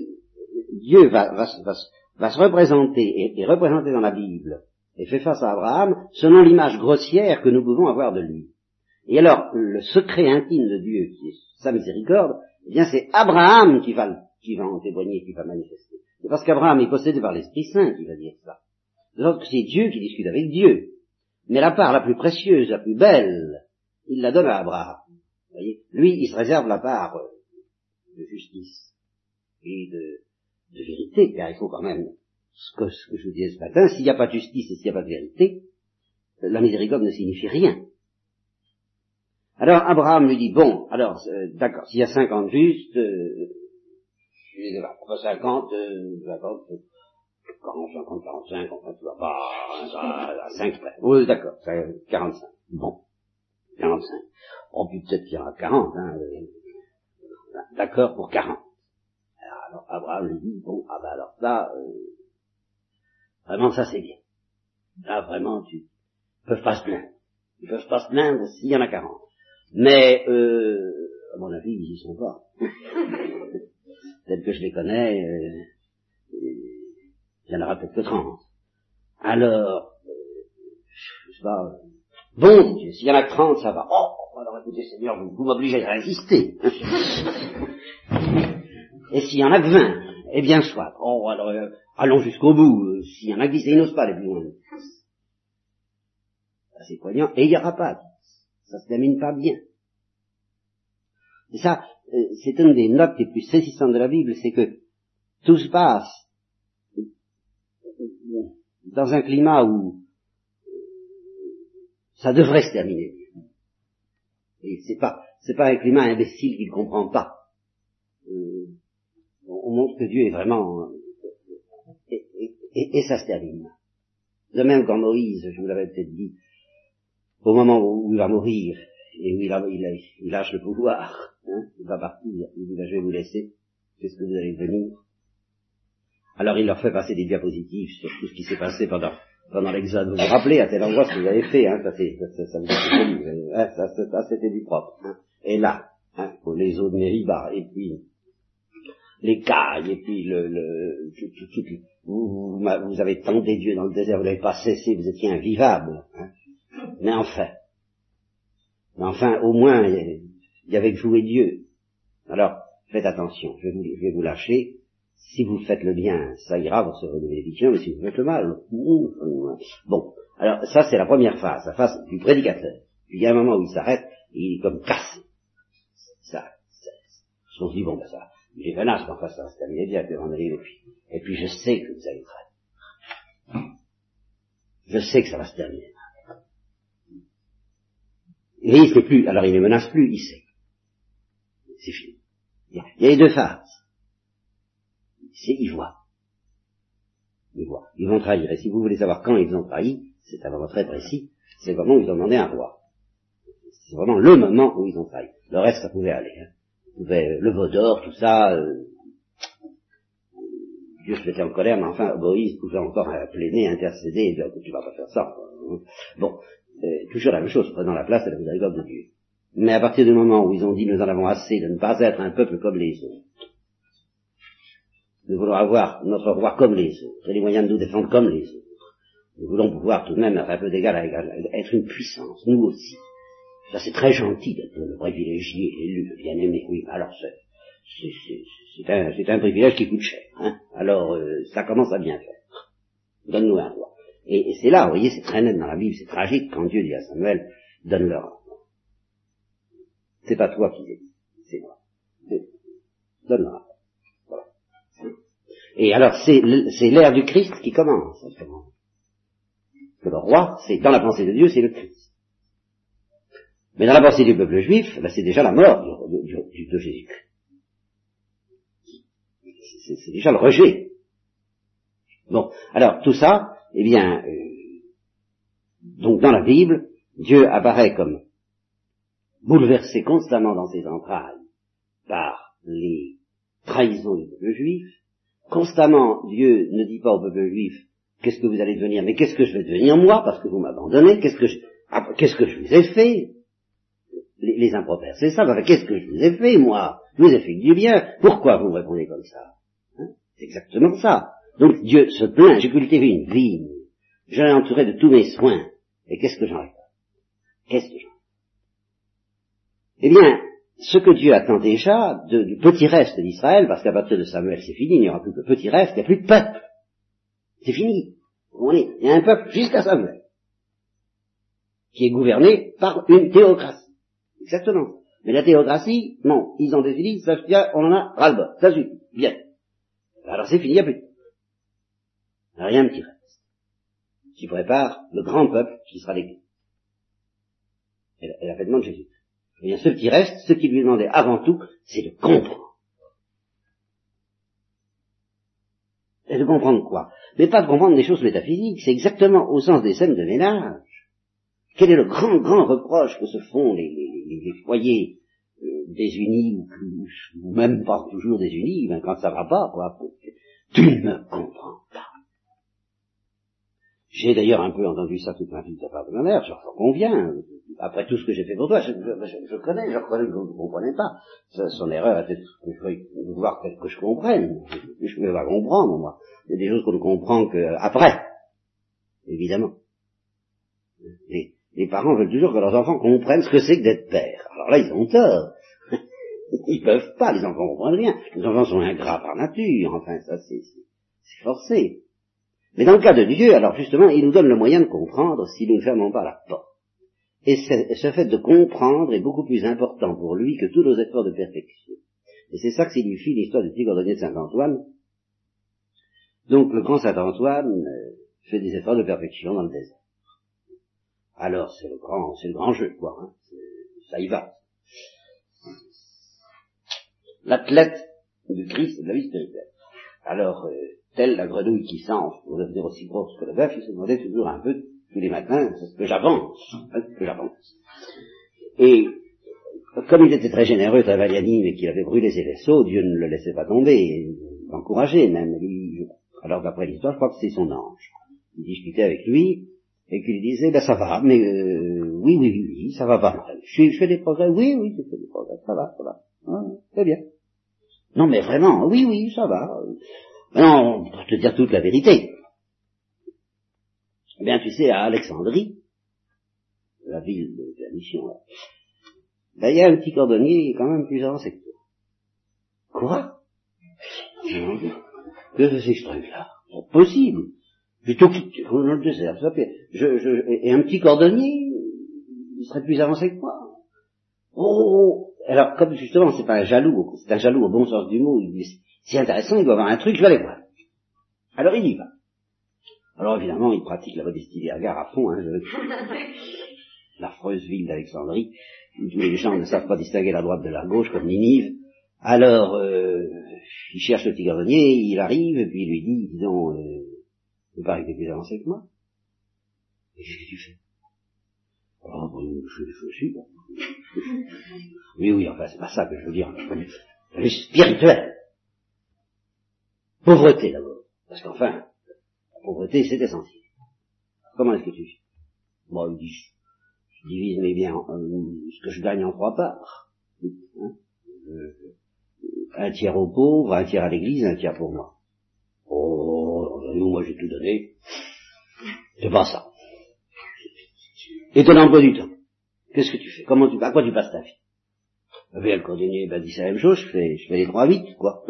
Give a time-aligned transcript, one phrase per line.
[0.73, 1.47] Dieu va, va,
[2.17, 4.61] va, se représenter et, représenter dans la Bible
[4.97, 8.49] et fait face à Abraham selon l'image grossière que nous pouvons avoir de lui.
[9.07, 13.81] Et alors, le secret intime de Dieu, qui est sa miséricorde, eh bien c'est Abraham
[13.81, 15.97] qui va, qui va en témoigner, qui va manifester.
[16.21, 18.57] C'est parce qu'Abraham est possédé par l'Esprit Saint qui va dire ça.
[19.17, 20.89] De c'est Dieu qui discute avec Dieu.
[21.47, 23.63] Mais la part la plus précieuse, la plus belle,
[24.07, 24.97] il la donne à Abraham.
[25.51, 27.34] Voyez Lui, il se réserve la part euh,
[28.17, 28.93] de justice
[29.63, 32.09] et de, de vérité, car il faut quand même
[32.53, 34.71] ce que, ce que je vous disais ce matin, s'il n'y a pas de justice
[34.71, 35.63] et s'il n'y a pas de vérité,
[36.41, 37.85] la miséricorde ne signifie rien.
[39.57, 43.47] Alors Abraham lui dit, bon, alors, euh, d'accord, s'il y a 50 justes, euh,
[44.53, 46.67] je les pas, 50, euh, 50,
[47.63, 49.37] 40, 50, 45, enfin, tu vas pas
[50.43, 50.95] à, 5 près.
[51.01, 51.57] Oui, d'accord,
[52.09, 52.47] 45.
[52.71, 52.99] Bon,
[53.77, 54.07] 45.
[54.73, 56.41] Oh, puis peut-être qu'il y en a 40, hein, euh,
[57.75, 58.59] d'accord pour 40.
[59.67, 62.15] Alors Abraham lui dit, bon, ah ben alors ça, euh,
[63.47, 64.15] Vraiment, ça c'est bien.
[65.03, 67.09] Là, vraiment, tu ils peuvent pas se plaindre.
[67.61, 69.21] Ils peuvent pas se plaindre s'il y en a 40.
[69.73, 72.43] Mais, euh, à mon avis, ils y sont pas.
[72.59, 75.63] peut-être que je les connais, euh,
[76.33, 78.39] il y en aura peut-être que 30.
[79.21, 80.11] Alors, euh,
[81.27, 81.77] je sais pas, euh,
[82.37, 83.87] bon s'il y en a que 30, ça va.
[83.91, 84.14] Oh,
[84.65, 86.57] écoutez, Seigneur, vous, m'obligez à résister.
[89.11, 90.01] Et s'il y en a que 20,
[90.33, 90.95] eh bien soit.
[90.99, 92.83] Oh, alors, euh, allons jusqu'au bout.
[92.83, 94.43] Euh, s'il y en a qui ils n'osent pas aller plus loin.
[96.87, 97.31] C'est poignant.
[97.35, 98.01] Et il n'y aura pas.
[98.65, 99.55] Ça se termine pas bien.
[101.53, 104.79] Et ça, euh, c'est une des notes les plus saisissantes de la Bible, c'est que
[105.43, 106.09] tout se passe
[108.85, 109.99] dans un climat où
[112.15, 113.14] ça devrait se terminer.
[114.65, 117.35] Et c'est pas, c'est pas un climat imbécile qui ne comprend pas
[119.47, 120.89] on montre que Dieu est vraiment...
[122.09, 122.25] Et,
[122.73, 123.69] et, ça se termine.
[124.53, 126.35] De même quand Moïse, je vous l'avais peut-être dit,
[127.41, 128.77] au moment où il va mourir,
[129.19, 132.95] et où il, il, lâche le pouvoir, hein, il va partir, il dit, ben, je
[132.95, 133.53] vais vous laisser,
[133.99, 134.91] qu'est-ce que vous allez venir
[136.35, 139.13] Alors il leur fait passer des diapositives sur tout ce qui s'est passé pendant,
[139.51, 140.09] pendant l'exode.
[140.09, 142.59] Vous vous rappelez à tel endroit ce que vous avez fait, hein, ça, ça, ça,
[142.59, 144.97] hein, ça, ça c'était du propre.
[145.03, 145.17] Hein.
[145.43, 145.85] Et là,
[146.17, 148.01] hein, pour les eaux de Mériba, et puis
[149.21, 151.63] les cailles, et puis le, le tout, tout,
[152.05, 156.05] vous, vous, avez tenté Dieu dans le désert, vous n'avez pas cessé, vous étiez invivable.
[156.15, 156.29] Hein.
[157.01, 157.47] Mais enfin,
[158.97, 160.21] mais enfin, au moins, il
[160.67, 161.65] y avait que vous et Dieu.
[162.29, 162.57] Alors,
[162.91, 164.75] faites attention, je vais vous, je vais vous lâcher.
[165.15, 168.17] Si vous faites le bien, ça ira, vous serez des bénédictions, mais si vous faites
[168.17, 168.55] le mal,
[169.85, 170.13] bon.
[170.37, 172.81] Alors, ça, c'est la première phase, la phase du prédicateur.
[173.07, 175.21] Puis il y a un moment où il s'arrête, il est comme cassé.
[176.21, 176.91] Ça, ça,
[177.61, 180.03] on se dit, bon, ben ça, j'ai menace, mais enfin, ça va se terminer bien,
[180.03, 180.81] puis on et puis,
[181.11, 183.77] et puis je sais que vous allez travailler.
[184.87, 185.91] Je sais que ça va se terminer.
[188.61, 190.43] Et il ne plus, alors il ne menace plus, il sait.
[191.77, 192.17] C'est fini.
[192.71, 193.69] Il y, a, les deux phases.
[195.45, 195.95] C'est, il voit.
[197.55, 197.87] Il voit.
[197.97, 198.51] Ils vont trahir.
[198.51, 201.71] Et si vous voulez savoir quand ils ont trahi, c'est un moment très précis, c'est
[201.71, 202.79] le moment où ils ont demandé un roi.
[203.87, 205.29] C'est vraiment le moment où ils ont trahi.
[205.51, 206.33] Le reste, ça pouvait aller.
[206.39, 206.47] Hein.
[206.95, 208.85] Pouvait, le veau d'or, tout ça, euh,
[211.05, 214.71] Dieu se mettait en colère, mais enfin, Moïse pouvait encore plainer, intercéder, et dire, tu
[214.71, 215.35] vas pas faire ça.
[216.17, 216.39] Bon,
[216.83, 219.03] euh, toujours la même chose, prenant la place de la miséricorde de Dieu.
[219.55, 221.77] Mais à partir du moment où ils ont dit nous en avons assez de ne
[221.77, 223.23] pas être un peuple comme les autres,
[225.27, 228.29] nous voulons avoir notre roi comme les autres, et les moyens de nous défendre comme
[228.29, 228.65] les autres.
[229.37, 232.63] Nous voulons pouvoir tout de même, un peu d'égal à égal, être une puissance, nous
[232.63, 232.95] aussi.
[233.71, 239.39] Ça c'est très gentil d'être le privilégié, l'élu, le bien-aimé, oui, alors c'est un, un,
[239.39, 240.21] privilège qui coûte cher.
[240.37, 240.57] Hein.
[240.75, 242.69] Alors euh, ça commence à bien faire.
[243.27, 243.95] Donne-nous un roi.
[244.27, 246.83] Et, c'est là, vous voyez, c'est très net dans la Bible, c'est tragique quand Dieu
[246.83, 247.51] dit à Samuel,
[247.83, 248.57] donne-leur un roi.
[250.23, 251.11] C'est pas toi qui l'as dit,
[251.49, 251.77] c'est moi.
[253.27, 253.74] Donne-leur un roi.
[255.75, 258.23] Et alors c'est l'ère du Christ qui commence
[260.01, 262.11] le roi, c'est dans la pensée de Dieu, c'est le Christ.
[263.77, 267.25] Mais dans la pensée du peuple juif, là, c'est déjà la mort de Jésus-Christ
[270.03, 270.91] c'est déjà le rejet.
[272.29, 274.81] Bon, alors tout ça, eh bien, euh,
[275.81, 278.21] donc dans la Bible, Dieu apparaît comme
[279.43, 281.37] bouleversé constamment dans ses entrailles
[282.07, 283.17] par les
[283.65, 284.87] trahisons du peuple juif.
[285.49, 287.73] Constamment, Dieu ne dit pas au peuple juif
[288.21, 290.59] qu'est-ce que vous allez devenir, mais qu'est-ce que je vais devenir moi parce que vous
[290.59, 291.59] m'abandonnez, qu'est-ce que je,
[291.89, 293.29] ah, qu'est-ce que je vous ai fait?
[294.39, 296.99] Les, les impropères, c'est ça, qu'est-ce que je vous ai fait moi?
[297.17, 299.53] Je vous ai fait du bien, pourquoi vous me répondez comme ça?
[300.37, 301.31] C'est exactement ça.
[301.59, 303.69] Donc Dieu se plaint, j'ai cultivé une vigne,
[304.27, 305.67] je l'ai entourée de tous mes soins,
[306.07, 306.71] et qu'est-ce que j'en ai
[307.69, 308.09] Qu'est-ce que j'en
[310.01, 310.41] Eh bien,
[310.77, 314.73] ce que Dieu attend déjà du petit reste d'Israël, parce qu'à partir de Samuel c'est
[314.73, 316.61] fini, il n'y aura plus que petit reste, il n'y a plus de peuple.
[317.61, 318.15] C'est fini.
[318.53, 320.21] il y a un peuple jusqu'à Samuel,
[321.93, 323.93] qui est gouverné par une théocratie.
[324.41, 324.99] Exactement.
[325.23, 327.35] Mais la théocratie, non, ils ont décidé, ça
[327.73, 328.71] on en a ras-le-bol, ça
[329.13, 329.35] bien.
[330.27, 331.03] Alors c'est fini, il n'y a plus.
[332.57, 333.41] Rien ne reste.
[334.35, 336.41] Qui prépare le grand peuple qui sera l'Église.
[338.21, 339.07] Et l'avènement de Jésus.
[339.65, 342.75] Et bien, ce qui reste, ce qui lui demandait avant tout, c'est de comprendre.
[346.27, 347.09] Et de comprendre quoi?
[347.39, 350.83] Mais pas de comprendre des choses métaphysiques, c'est exactement au sens des scènes de ménage.
[351.77, 355.17] Quel est le grand, grand reproche que se font les, foyers
[355.87, 356.67] désunis,
[357.41, 359.97] ou, même pas toujours désunis, ben quand ça va pas, quoi.
[360.75, 362.04] Tu ne comprends pas.
[364.15, 366.41] J'ai d'ailleurs un peu entendu ça toute ma vie de la part de ma mère,
[366.45, 367.33] j'en conviens.
[367.79, 370.57] Après tout ce que j'ai fait pour toi, je, connais, je reconnais que je ne
[370.57, 371.19] comprenais pas.
[371.49, 374.63] son erreur était de vouloir que je comprenne.
[375.01, 376.17] Je ne peux pas comprendre, moi.
[376.47, 378.21] Il y a des choses qu'on ne comprend qu'après.
[379.27, 379.73] Évidemment.
[381.27, 384.47] Les, les parents veulent toujours que leurs enfants comprennent ce que c'est que d'être père.
[384.53, 385.51] Alors là, ils ont tort.
[386.67, 388.15] Ils peuvent pas, les enfants comprennent rien.
[388.33, 390.61] Les enfants sont ingrats par nature, enfin, ça c'est
[391.43, 392.04] forcé.
[392.77, 395.47] Mais dans le cas de Dieu, alors justement, il nous donne le moyen de comprendre
[395.47, 396.67] si nous ne fermons pas la porte.
[397.45, 401.23] Et ce fait de comprendre est beaucoup plus important pour lui que tous nos efforts
[401.23, 401.93] de perfection.
[402.51, 404.83] Et c'est ça que signifie l'histoire du petit cordonnier de Saint-Antoine.
[406.49, 408.15] Donc le grand Saint-Antoine euh,
[408.49, 409.97] fait des efforts de perfection dans le désert.
[411.37, 413.15] Alors c'est le grand, c'est le grand jeu, quoi.
[413.21, 413.33] Hein.
[414.09, 414.55] Ça y va
[417.45, 417.97] l'athlète
[418.49, 419.31] du Christ de la vie.
[420.25, 420.71] Alors, euh,
[421.15, 424.21] telle la grenouille qui s'enfle pour devenir aussi grosse que le bœuf, il se demandait
[424.21, 424.73] toujours un peu
[425.11, 427.77] tous les matins, c'est ce que j'avance, hein, que j'avance.
[428.77, 429.07] Et
[430.09, 433.27] comme il était très généreux, magnanime et qu'il avait brûlé ses vaisseaux, Dieu ne le
[433.27, 434.35] laissait pas tomber,
[434.69, 435.57] l'encourageait même.
[435.59, 436.07] Lui,
[436.43, 438.11] alors d'après l'histoire, je crois que c'est son ange.
[438.57, 439.69] Il discutait avec lui
[440.09, 443.45] et qu'il disait, ben ça va, mais euh, oui, oui, oui, oui, ça va pas.
[443.63, 446.21] Je, fais des progrès, oui, oui, je fais des progrès, ça va, ça va.
[446.93, 447.17] c'est bien.
[448.15, 449.81] Non, mais vraiment, oui, oui, ça va.
[450.55, 452.31] Non, pour te dire toute la vérité.
[454.39, 455.79] Eh bien, tu sais, à Alexandrie,
[457.05, 458.33] la ville de la mission, là,
[459.57, 461.79] ben, il y a un petit cordonnier quand même plus avancé que toi.
[462.91, 463.41] Quoi?
[465.57, 467.43] Que c'est ce truc-là C'est possible.
[468.03, 469.37] J'ai tout quitté dans le désert.
[469.91, 471.71] Je, je, et un petit cordonnier,
[472.57, 473.53] il serait plus avancé que moi.
[474.53, 475.33] Oh, oh, oh.
[475.47, 478.39] alors comme justement c'est pas un jaloux, c'est un jaloux au bon sens du mot,
[479.05, 480.59] c'est intéressant, il doit avoir un truc, je vais aller voir.
[481.55, 482.07] Alors il y va.
[483.17, 485.43] Alors évidemment, il pratique la modestie des regards à fond, hein,
[487.19, 488.51] l'affreuse ville d'Alexandrie,
[488.99, 491.75] où les gens ne savent pas distinguer la droite de la gauche comme Ninive.
[492.19, 493.23] Alors, euh,
[493.93, 497.05] il cherche le petit gardonnier, il arrive, et puis il lui dit, disons, euh,
[497.77, 498.83] il paraît que t'es plus avancé que moi?
[500.17, 500.77] Et qu'est-ce que tu fais?
[502.03, 503.35] Oh, bon, je, je suis,
[505.19, 506.51] Oui, oui, enfin, c'est pas ça que je veux dire.
[507.37, 508.34] Le spirituel.
[510.25, 511.03] Pauvreté, d'abord.
[511.29, 513.61] Parce qu'enfin, la pauvreté, c'est essentiel.
[514.57, 515.19] Comment est-ce que tu fais?
[515.89, 516.31] Moi, dit,
[517.11, 520.09] je divise mes biens, euh, ce que je gagne en trois parts.
[520.43, 520.93] Hein?
[521.47, 521.75] Euh,
[522.75, 525.13] un tiers aux pauvres, un tiers à l'église, un tiers pour moi.
[525.87, 527.93] Oh, nous, moi j'ai tout donné.
[529.21, 529.67] C'est pas ça.
[531.53, 532.29] Et ton emploi du temps
[532.93, 533.43] Qu'est-ce que tu fais?
[533.43, 534.57] Comment tu, À quoi tu passes ta vie?
[535.55, 537.87] Eh bien, le cordonnier ben, dit la même chose, je fais, je fais les trois
[537.87, 538.43] huit, quoi.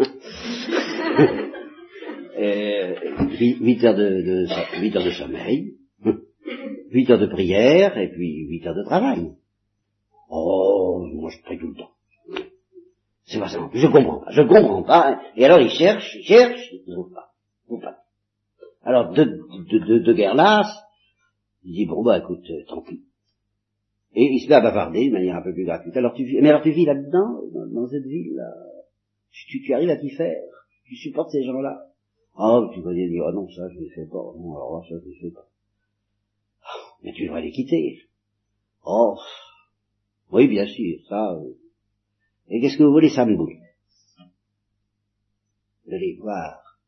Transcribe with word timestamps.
Euh, 2.37 2.95
8 3.39 3.83
heures 3.85 3.95
de, 3.95 4.21
de, 4.21 4.81
8 4.81 4.95
heures 4.95 5.05
de 5.05 5.11
sommeil, 5.11 5.75
8 6.91 7.09
heures 7.09 7.19
de 7.19 7.27
prière, 7.27 7.97
et 7.97 8.09
puis 8.09 8.45
8 8.47 8.67
heures 8.67 8.75
de 8.75 8.83
travail. 8.83 9.31
Oh, 10.29 11.05
moi 11.13 11.29
je 11.29 11.41
prie 11.43 11.57
tout 11.57 11.67
le 11.67 11.75
temps. 11.75 11.91
C'est 13.25 13.39
pas 13.39 13.47
ça. 13.47 13.69
Je 13.73 13.87
comprends 13.87 14.19
pas. 14.19 14.31
Je 14.31 14.41
comprends 14.41 14.83
pas. 14.83 15.21
Et 15.35 15.45
alors 15.45 15.59
il 15.59 15.69
cherche, 15.69 16.15
il 16.15 16.23
cherche, 16.23 16.61
il 16.71 16.83
ne 16.87 16.93
trouve 16.93 17.13
pas. 17.13 17.31
pas. 17.81 17.97
Alors 18.83 19.13
de, 19.13 19.23
de, 19.23 19.79
de, 19.79 19.99
de 19.99 20.13
guerre 20.13 20.35
lasse, 20.35 20.75
il 21.63 21.73
dit 21.73 21.85
bon 21.85 22.03
bah 22.03 22.19
écoute, 22.19 22.45
euh, 22.49 22.63
tant 22.67 22.81
pis. 22.81 23.01
Et 24.13 24.23
il 24.23 24.39
se 24.39 24.47
met 24.47 24.55
à 24.55 24.61
bavarder 24.61 25.07
de 25.09 25.13
manière 25.13 25.35
un 25.35 25.41
peu 25.41 25.53
plus 25.53 25.65
gratuite. 25.65 25.97
Alors 25.97 26.13
tu 26.13 26.23
vis, 26.23 26.39
mais 26.41 26.49
alors 26.49 26.61
tu 26.61 26.71
vis 26.71 26.85
là-dedans, 26.85 27.41
dans, 27.73 27.87
cette 27.87 28.05
ville 28.05 28.35
là? 28.35 28.49
Tu, 29.31 29.61
tu 29.61 29.73
arrives 29.73 29.89
à 29.89 29.97
t'y 29.97 30.09
faire? 30.11 30.41
Tu 30.85 30.95
supportes 30.95 31.31
ces 31.31 31.43
gens-là? 31.43 31.87
Oh, 32.37 32.69
tu 32.73 32.81
vas 32.81 32.93
dire, 32.93 33.23
oh 33.25 33.31
non, 33.31 33.49
ça 33.49 33.69
je 33.69 33.79
ne 33.79 33.89
fais 33.89 34.05
pas. 34.05 34.33
Non, 34.37 34.55
alors 34.55 34.85
ça 34.87 34.95
je 35.01 35.07
ne 35.07 35.13
fais 35.15 35.31
pas. 35.31 35.47
Oh, 36.63 36.97
mais 37.03 37.13
tu 37.13 37.25
devrais 37.25 37.41
les 37.41 37.51
quitter. 37.51 38.01
Oh, 38.83 39.17
oui, 40.31 40.47
bien 40.47 40.67
sûr, 40.67 40.99
ça. 41.07 41.33
Euh, 41.33 41.53
et 42.47 42.61
qu'est-ce 42.61 42.77
que 42.77 42.83
vous 42.83 42.91
voulez, 42.91 43.09
ça 43.09 43.25
me 43.25 43.35
boule 43.35 43.57
De 45.87 45.95
les 45.95 46.17
voir, 46.17 46.79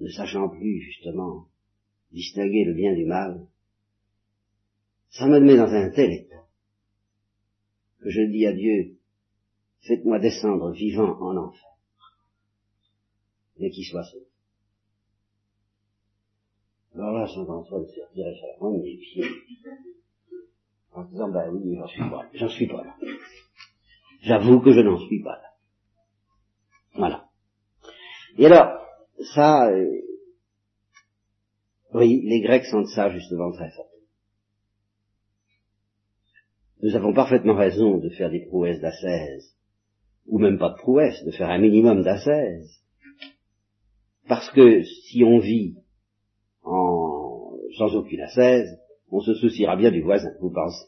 ne 0.00 0.08
sachant 0.08 0.48
plus, 0.48 0.80
justement, 0.80 1.48
distinguer 2.12 2.64
le 2.64 2.74
bien 2.74 2.94
du 2.94 3.04
mal, 3.04 3.46
ça 5.10 5.26
me 5.26 5.40
met 5.40 5.56
dans 5.56 5.72
un 5.72 5.90
tel 5.90 6.12
état 6.12 6.46
que 8.00 8.10
je 8.10 8.22
dis 8.30 8.46
à 8.46 8.52
Dieu, 8.52 8.98
faites-moi 9.80 10.18
descendre 10.20 10.72
vivant 10.72 11.18
en 11.20 11.36
enfer, 11.36 11.78
mais 13.58 13.70
qu'il 13.70 13.84
soit 13.84 14.04
sauvé. 14.04 14.25
Alors 16.96 17.12
là, 17.12 17.26
Saint-Antoine 17.26 17.84
s'est 17.88 18.02
retiré 18.08 18.34
sur 18.34 18.70
la 18.70 18.78
de 18.78 18.82
mes 18.82 18.96
pieds, 18.96 19.24
en 20.92 21.04
disant, 21.04 21.30
ben 21.30 21.50
oui, 21.52 21.76
j'en 21.76 21.86
suis 21.86 22.08
pas, 22.08 22.30
j'en 22.32 22.48
suis 22.48 22.66
pas 22.68 22.84
là. 22.84 22.96
J'avoue 24.22 24.60
que 24.60 24.72
je 24.72 24.80
n'en 24.80 24.98
suis 24.98 25.22
pas 25.22 25.36
là. 25.36 25.50
Voilà. 26.94 27.28
Et 28.38 28.46
alors, 28.46 28.80
ça, 29.34 29.68
euh, 29.68 30.00
oui, 31.92 32.22
les 32.24 32.40
Grecs 32.40 32.64
sentent 32.64 32.88
ça 32.88 33.10
justement 33.10 33.52
très 33.52 33.70
fort. 33.72 33.90
Nous 36.82 36.96
avons 36.96 37.12
parfaitement 37.12 37.56
raison 37.56 37.98
de 37.98 38.08
faire 38.08 38.30
des 38.30 38.46
prouesses 38.46 38.80
d'ascèse, 38.80 39.54
ou 40.26 40.38
même 40.38 40.58
pas 40.58 40.70
de 40.70 40.78
prouesses, 40.78 41.22
de 41.24 41.30
faire 41.30 41.50
un 41.50 41.58
minimum 41.58 42.02
d'ascèse. 42.02 42.82
Parce 44.28 44.50
que 44.52 44.82
si 44.82 45.22
on 45.22 45.40
vit 45.40 45.76
en, 46.66 47.52
sans 47.78 47.94
aucune 47.96 48.20
ascèse, 48.20 48.78
on 49.10 49.20
se 49.20 49.34
souciera 49.34 49.76
bien 49.76 49.90
du 49.90 50.02
voisin, 50.02 50.30
vous 50.40 50.50
pensez 50.50 50.86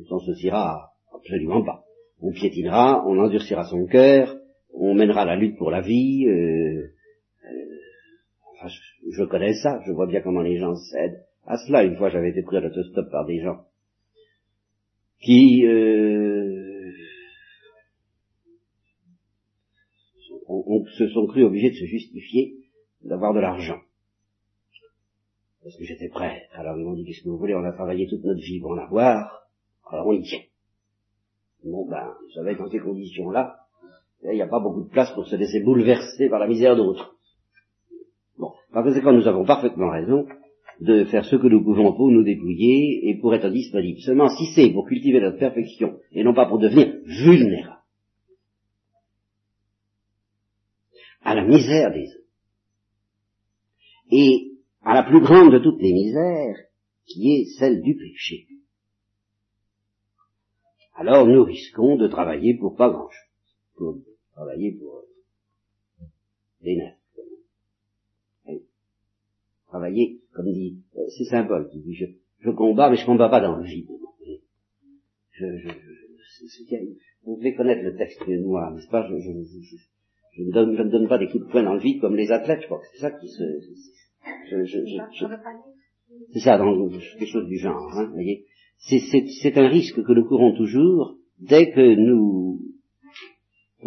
On 0.00 0.04
s'en 0.04 0.18
souciera 0.18 0.90
absolument 1.14 1.64
pas 1.64 1.84
on 2.20 2.32
piétinera, 2.32 3.06
on 3.06 3.18
endurcira 3.18 3.64
son 3.64 3.86
cœur, 3.86 4.36
on 4.72 4.94
mènera 4.94 5.24
la 5.24 5.36
lutte 5.36 5.56
pour 5.56 5.70
la 5.70 5.80
vie. 5.80 6.26
Euh, 6.26 6.92
euh, 7.44 8.68
je, 9.12 9.24
connais 9.24 9.54
ça, 9.54 9.80
je 9.86 9.92
vois 9.92 10.06
bien 10.06 10.20
comment 10.20 10.42
les 10.42 10.58
gens 10.58 10.74
cèdent 10.74 11.24
à 11.46 11.56
cela. 11.56 11.84
Une 11.84 11.96
fois, 11.96 12.10
j'avais 12.10 12.30
été 12.30 12.42
pris 12.42 12.56
à 12.56 12.60
l'autostop 12.60 13.10
par 13.10 13.26
des 13.26 13.40
gens 13.40 13.64
qui 15.20 15.66
euh, 15.66 16.92
se 20.96 21.08
sont 21.08 21.26
cru 21.26 21.44
obligés 21.44 21.70
de 21.70 21.76
se 21.76 21.84
justifier 21.84 22.54
d'avoir 23.02 23.34
de 23.34 23.40
l'argent. 23.40 23.80
Parce 25.68 25.76
que 25.76 25.84
j'étais 25.84 26.08
prêt. 26.08 26.48
Alors 26.54 26.78
ils 26.78 26.84
m'ont 26.84 26.94
dit, 26.94 27.04
qu'est-ce 27.04 27.22
que 27.22 27.28
vous 27.28 27.36
voulez, 27.36 27.54
on 27.54 27.62
a 27.62 27.72
travaillé 27.72 28.06
toute 28.08 28.24
notre 28.24 28.40
vie 28.40 28.58
pour 28.58 28.70
en 28.70 28.78
avoir, 28.78 29.50
alors 29.90 30.06
on 30.06 30.12
y 30.12 30.22
tient. 30.22 30.40
Bon, 31.62 31.86
ben, 31.86 32.14
vous 32.22 32.30
savez, 32.30 32.54
dans 32.54 32.70
ces 32.70 32.78
conditions-là, 32.78 33.54
il 34.24 34.30
n'y 34.30 34.40
a 34.40 34.46
pas 34.46 34.60
beaucoup 34.60 34.84
de 34.84 34.88
place 34.88 35.12
pour 35.12 35.26
se 35.26 35.36
laisser 35.36 35.60
bouleverser 35.60 36.30
par 36.30 36.38
la 36.38 36.46
misère 36.46 36.74
d'autres. 36.74 37.16
Bon, 38.38 38.52
par 38.72 38.82
conséquent, 38.82 39.12
nous 39.12 39.28
avons 39.28 39.44
parfaitement 39.44 39.90
raison 39.90 40.26
de 40.80 41.04
faire 41.04 41.26
ce 41.26 41.36
que 41.36 41.48
nous 41.48 41.62
pouvons 41.62 41.92
pour 41.92 42.10
nous 42.10 42.22
dépouiller 42.22 43.10
et 43.10 43.18
pour 43.18 43.34
être 43.34 43.50
disponibles. 43.50 44.00
Seulement, 44.00 44.30
si 44.30 44.46
c'est 44.54 44.72
pour 44.72 44.86
cultiver 44.86 45.20
notre 45.20 45.38
perfection 45.38 45.98
et 46.12 46.24
non 46.24 46.32
pas 46.32 46.46
pour 46.46 46.58
devenir 46.58 46.94
vulnérable 47.04 47.82
à 51.20 51.34
la 51.34 51.44
misère 51.44 51.92
des 51.92 52.04
autres 52.04 52.24
et 54.10 54.57
à 54.82 54.94
la 54.94 55.02
plus 55.02 55.20
grande 55.20 55.52
de 55.52 55.58
toutes 55.58 55.80
les 55.80 55.92
misères, 55.92 56.56
qui 57.06 57.32
est 57.32 57.44
celle 57.58 57.82
du 57.82 57.96
péché. 57.96 58.46
Alors 60.94 61.26
nous 61.26 61.44
risquons 61.44 61.96
de 61.96 62.08
travailler 62.08 62.56
pour 62.58 62.76
pas 62.76 62.90
grand-chose, 62.90 63.56
pour 63.76 63.98
travailler 64.32 64.72
pour 64.72 65.04
des 66.62 66.76
nerfs. 66.76 66.94
Travailler, 69.68 70.20
comme 70.32 70.50
dit, 70.50 70.82
euh, 70.96 71.02
c'est 71.16 71.24
symbole 71.24 71.68
qui 71.68 71.80
dit, 71.80 71.94
je, 71.94 72.06
je 72.40 72.50
combats, 72.50 72.88
mais 72.88 72.96
je 72.96 73.04
combats 73.04 73.28
pas 73.28 73.40
dans 73.40 73.56
le 73.56 73.64
vide. 73.64 73.86
Je, 75.32 75.44
je, 75.58 75.68
je, 75.68 76.76
vous 77.22 77.36
devez 77.36 77.54
connaître 77.54 77.82
le 77.82 77.94
texte 77.96 78.26
de 78.26 78.42
moi, 78.42 78.72
n'est-ce 78.74 78.88
pas? 78.88 79.06
Je, 79.06 79.14
ne 80.42 80.52
donne, 80.52 80.74
je 80.74 80.82
ne 80.82 80.90
donne 80.90 81.06
pas 81.08 81.18
des 81.18 81.28
coups 81.28 81.44
de 81.44 81.50
poing 81.50 81.62
dans 81.62 81.74
le 81.74 81.80
vide 81.80 82.00
comme 82.00 82.16
les 82.16 82.32
athlètes, 82.32 82.62
je 82.62 82.66
crois 82.66 82.78
que 82.78 82.86
c'est 82.92 83.00
ça 83.00 83.10
qui 83.10 83.28
se... 83.28 83.44
Je, 84.50 84.64
je, 84.64 84.78
je, 84.86 85.24
c'est 86.32 86.40
ça, 86.40 86.56
dans 86.56 86.88
quelque 86.88 87.26
chose 87.26 87.46
du 87.48 87.58
genre, 87.58 87.90
hein, 87.94 88.06
vous 88.06 88.14
voyez 88.14 88.46
c'est 88.78 89.58
un 89.58 89.68
risque 89.68 90.02
que 90.02 90.12
nous 90.12 90.24
courons 90.24 90.56
toujours 90.56 91.16
dès 91.38 91.70
que 91.72 91.94
nous, 91.94 92.60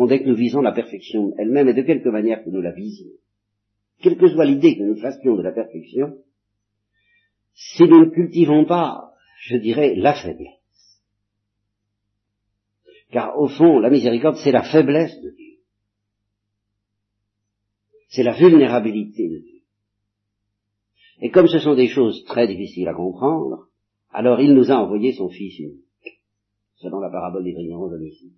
dès 0.07 0.19
que 0.19 0.27
nous 0.27 0.35
visons 0.35 0.61
la 0.61 0.73
perfection 0.73 1.33
elle-même 1.37 1.69
et 1.69 1.73
de 1.73 1.81
quelque 1.81 2.09
manière 2.09 2.43
que 2.43 2.49
nous 2.49 2.61
la 2.61 2.71
visions. 2.71 3.11
Quelle 4.01 4.17
que 4.17 4.27
soit 4.27 4.45
l'idée 4.45 4.77
que 4.77 4.83
nous 4.83 4.99
fassions 4.99 5.35
de 5.35 5.43
la 5.43 5.51
perfection, 5.51 6.17
si 7.53 7.83
nous 7.83 8.05
ne 8.05 8.09
cultivons 8.09 8.65
pas, 8.65 9.13
je 9.41 9.57
dirais, 9.57 9.95
la 9.95 10.13
faiblesse. 10.13 11.01
Car 13.11 13.37
au 13.37 13.47
fond, 13.47 13.79
la 13.79 13.89
miséricorde, 13.89 14.37
c'est 14.37 14.51
la 14.51 14.63
faiblesse 14.63 15.19
de 15.21 15.31
Dieu. 15.31 15.57
C'est 18.09 18.23
la 18.23 18.33
vulnérabilité 18.33 19.29
de 19.29 19.37
Dieu. 19.39 19.50
Et 21.21 21.29
comme 21.29 21.47
ce 21.47 21.59
sont 21.59 21.75
des 21.75 21.87
choses 21.87 22.23
très 22.25 22.47
difficiles 22.47 22.87
à 22.87 22.93
comprendre, 22.93 23.67
alors 24.11 24.41
il 24.41 24.53
nous 24.53 24.71
a 24.71 24.75
envoyé 24.75 25.13
son 25.13 25.29
Fils 25.29 25.57
unique, 25.59 26.21
selon 26.75 26.99
la 26.99 27.09
parabole 27.09 27.43
des 27.43 27.53
brillants 27.53 27.83
homicides. 27.83 28.33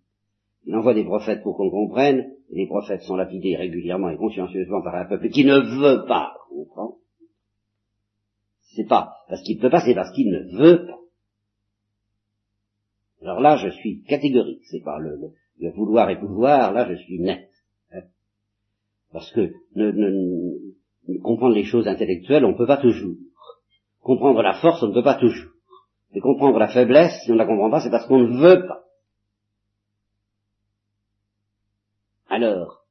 Il 0.65 0.76
envoie 0.76 0.93
des 0.93 1.06
prophètes 1.06 1.43
pour 1.43 1.58
qu'on 1.58 1.69
comprenne, 1.69 2.19
et 2.50 2.56
les 2.56 2.67
prophètes 2.67 3.02
sont 3.02 3.15
lapidés 3.15 3.56
régulièrement 3.56 4.10
et 4.10 4.17
consciencieusement 4.17 4.82
par 4.82 4.96
un 4.96 5.06
peuple 5.06 5.30
qui 5.30 5.46
ne 5.46 5.60
veut 5.60 6.06
pas 6.08 6.34
comprendre. 6.50 6.98
C'est 8.76 8.88
pas 8.88 9.13
parce 9.30 9.41
qu'il 9.43 9.58
ne 9.58 9.62
peut 9.62 9.69
pas, 9.69 9.82
c'est 9.82 9.96
parce 9.96 10.12
qu'il 10.13 10.30
ne 10.30 10.58
veut 10.58 10.86
pas. 10.86 11.00
Alors 13.22 13.39
là, 13.39 13.56
je 13.56 13.69
suis 13.69 14.04
catégorique, 14.04 14.63
c'est 14.69 14.84
pas 14.84 15.00
le, 15.00 15.17
le, 15.60 15.72
vouloir 15.72 16.10
et 16.10 16.19
pouvoir, 16.19 16.74
là 16.74 16.89
je 16.89 16.96
suis 16.96 17.19
net. 17.19 17.50
Hein. 17.91 18.02
Parce 19.12 19.32
que 19.32 19.54
ne, 19.76 19.91
comprendre 21.22 21.56
les 21.56 21.66
choses 21.66 21.88
intellectuelles, 21.88 22.46
on 22.46 22.52
ne 22.52 22.58
peut 22.58 22.68
pas 22.68 22.78
toujours. 22.78 23.16
Comprendre 24.02 24.42
la 24.42 24.54
force, 24.54 24.82
on 24.84 24.88
ne 24.88 24.94
peut 24.94 25.04
pas 25.04 25.20
toujours. 25.20 25.52
Et 26.13 26.20
comprendre 26.20 26.60
la 26.60 26.68
faiblesse, 26.68 27.13
si 27.24 27.32
on 27.32 27.34
ne 27.34 27.39
la 27.39 27.46
comprend 27.46 27.70
pas, 27.70 27.82
c'est 27.82 27.89
parce 27.89 28.06
qu'on 28.08 28.20
ne 28.20 28.38
veut 28.38 28.68
pas. 28.68 28.84
Alors, 32.28 32.86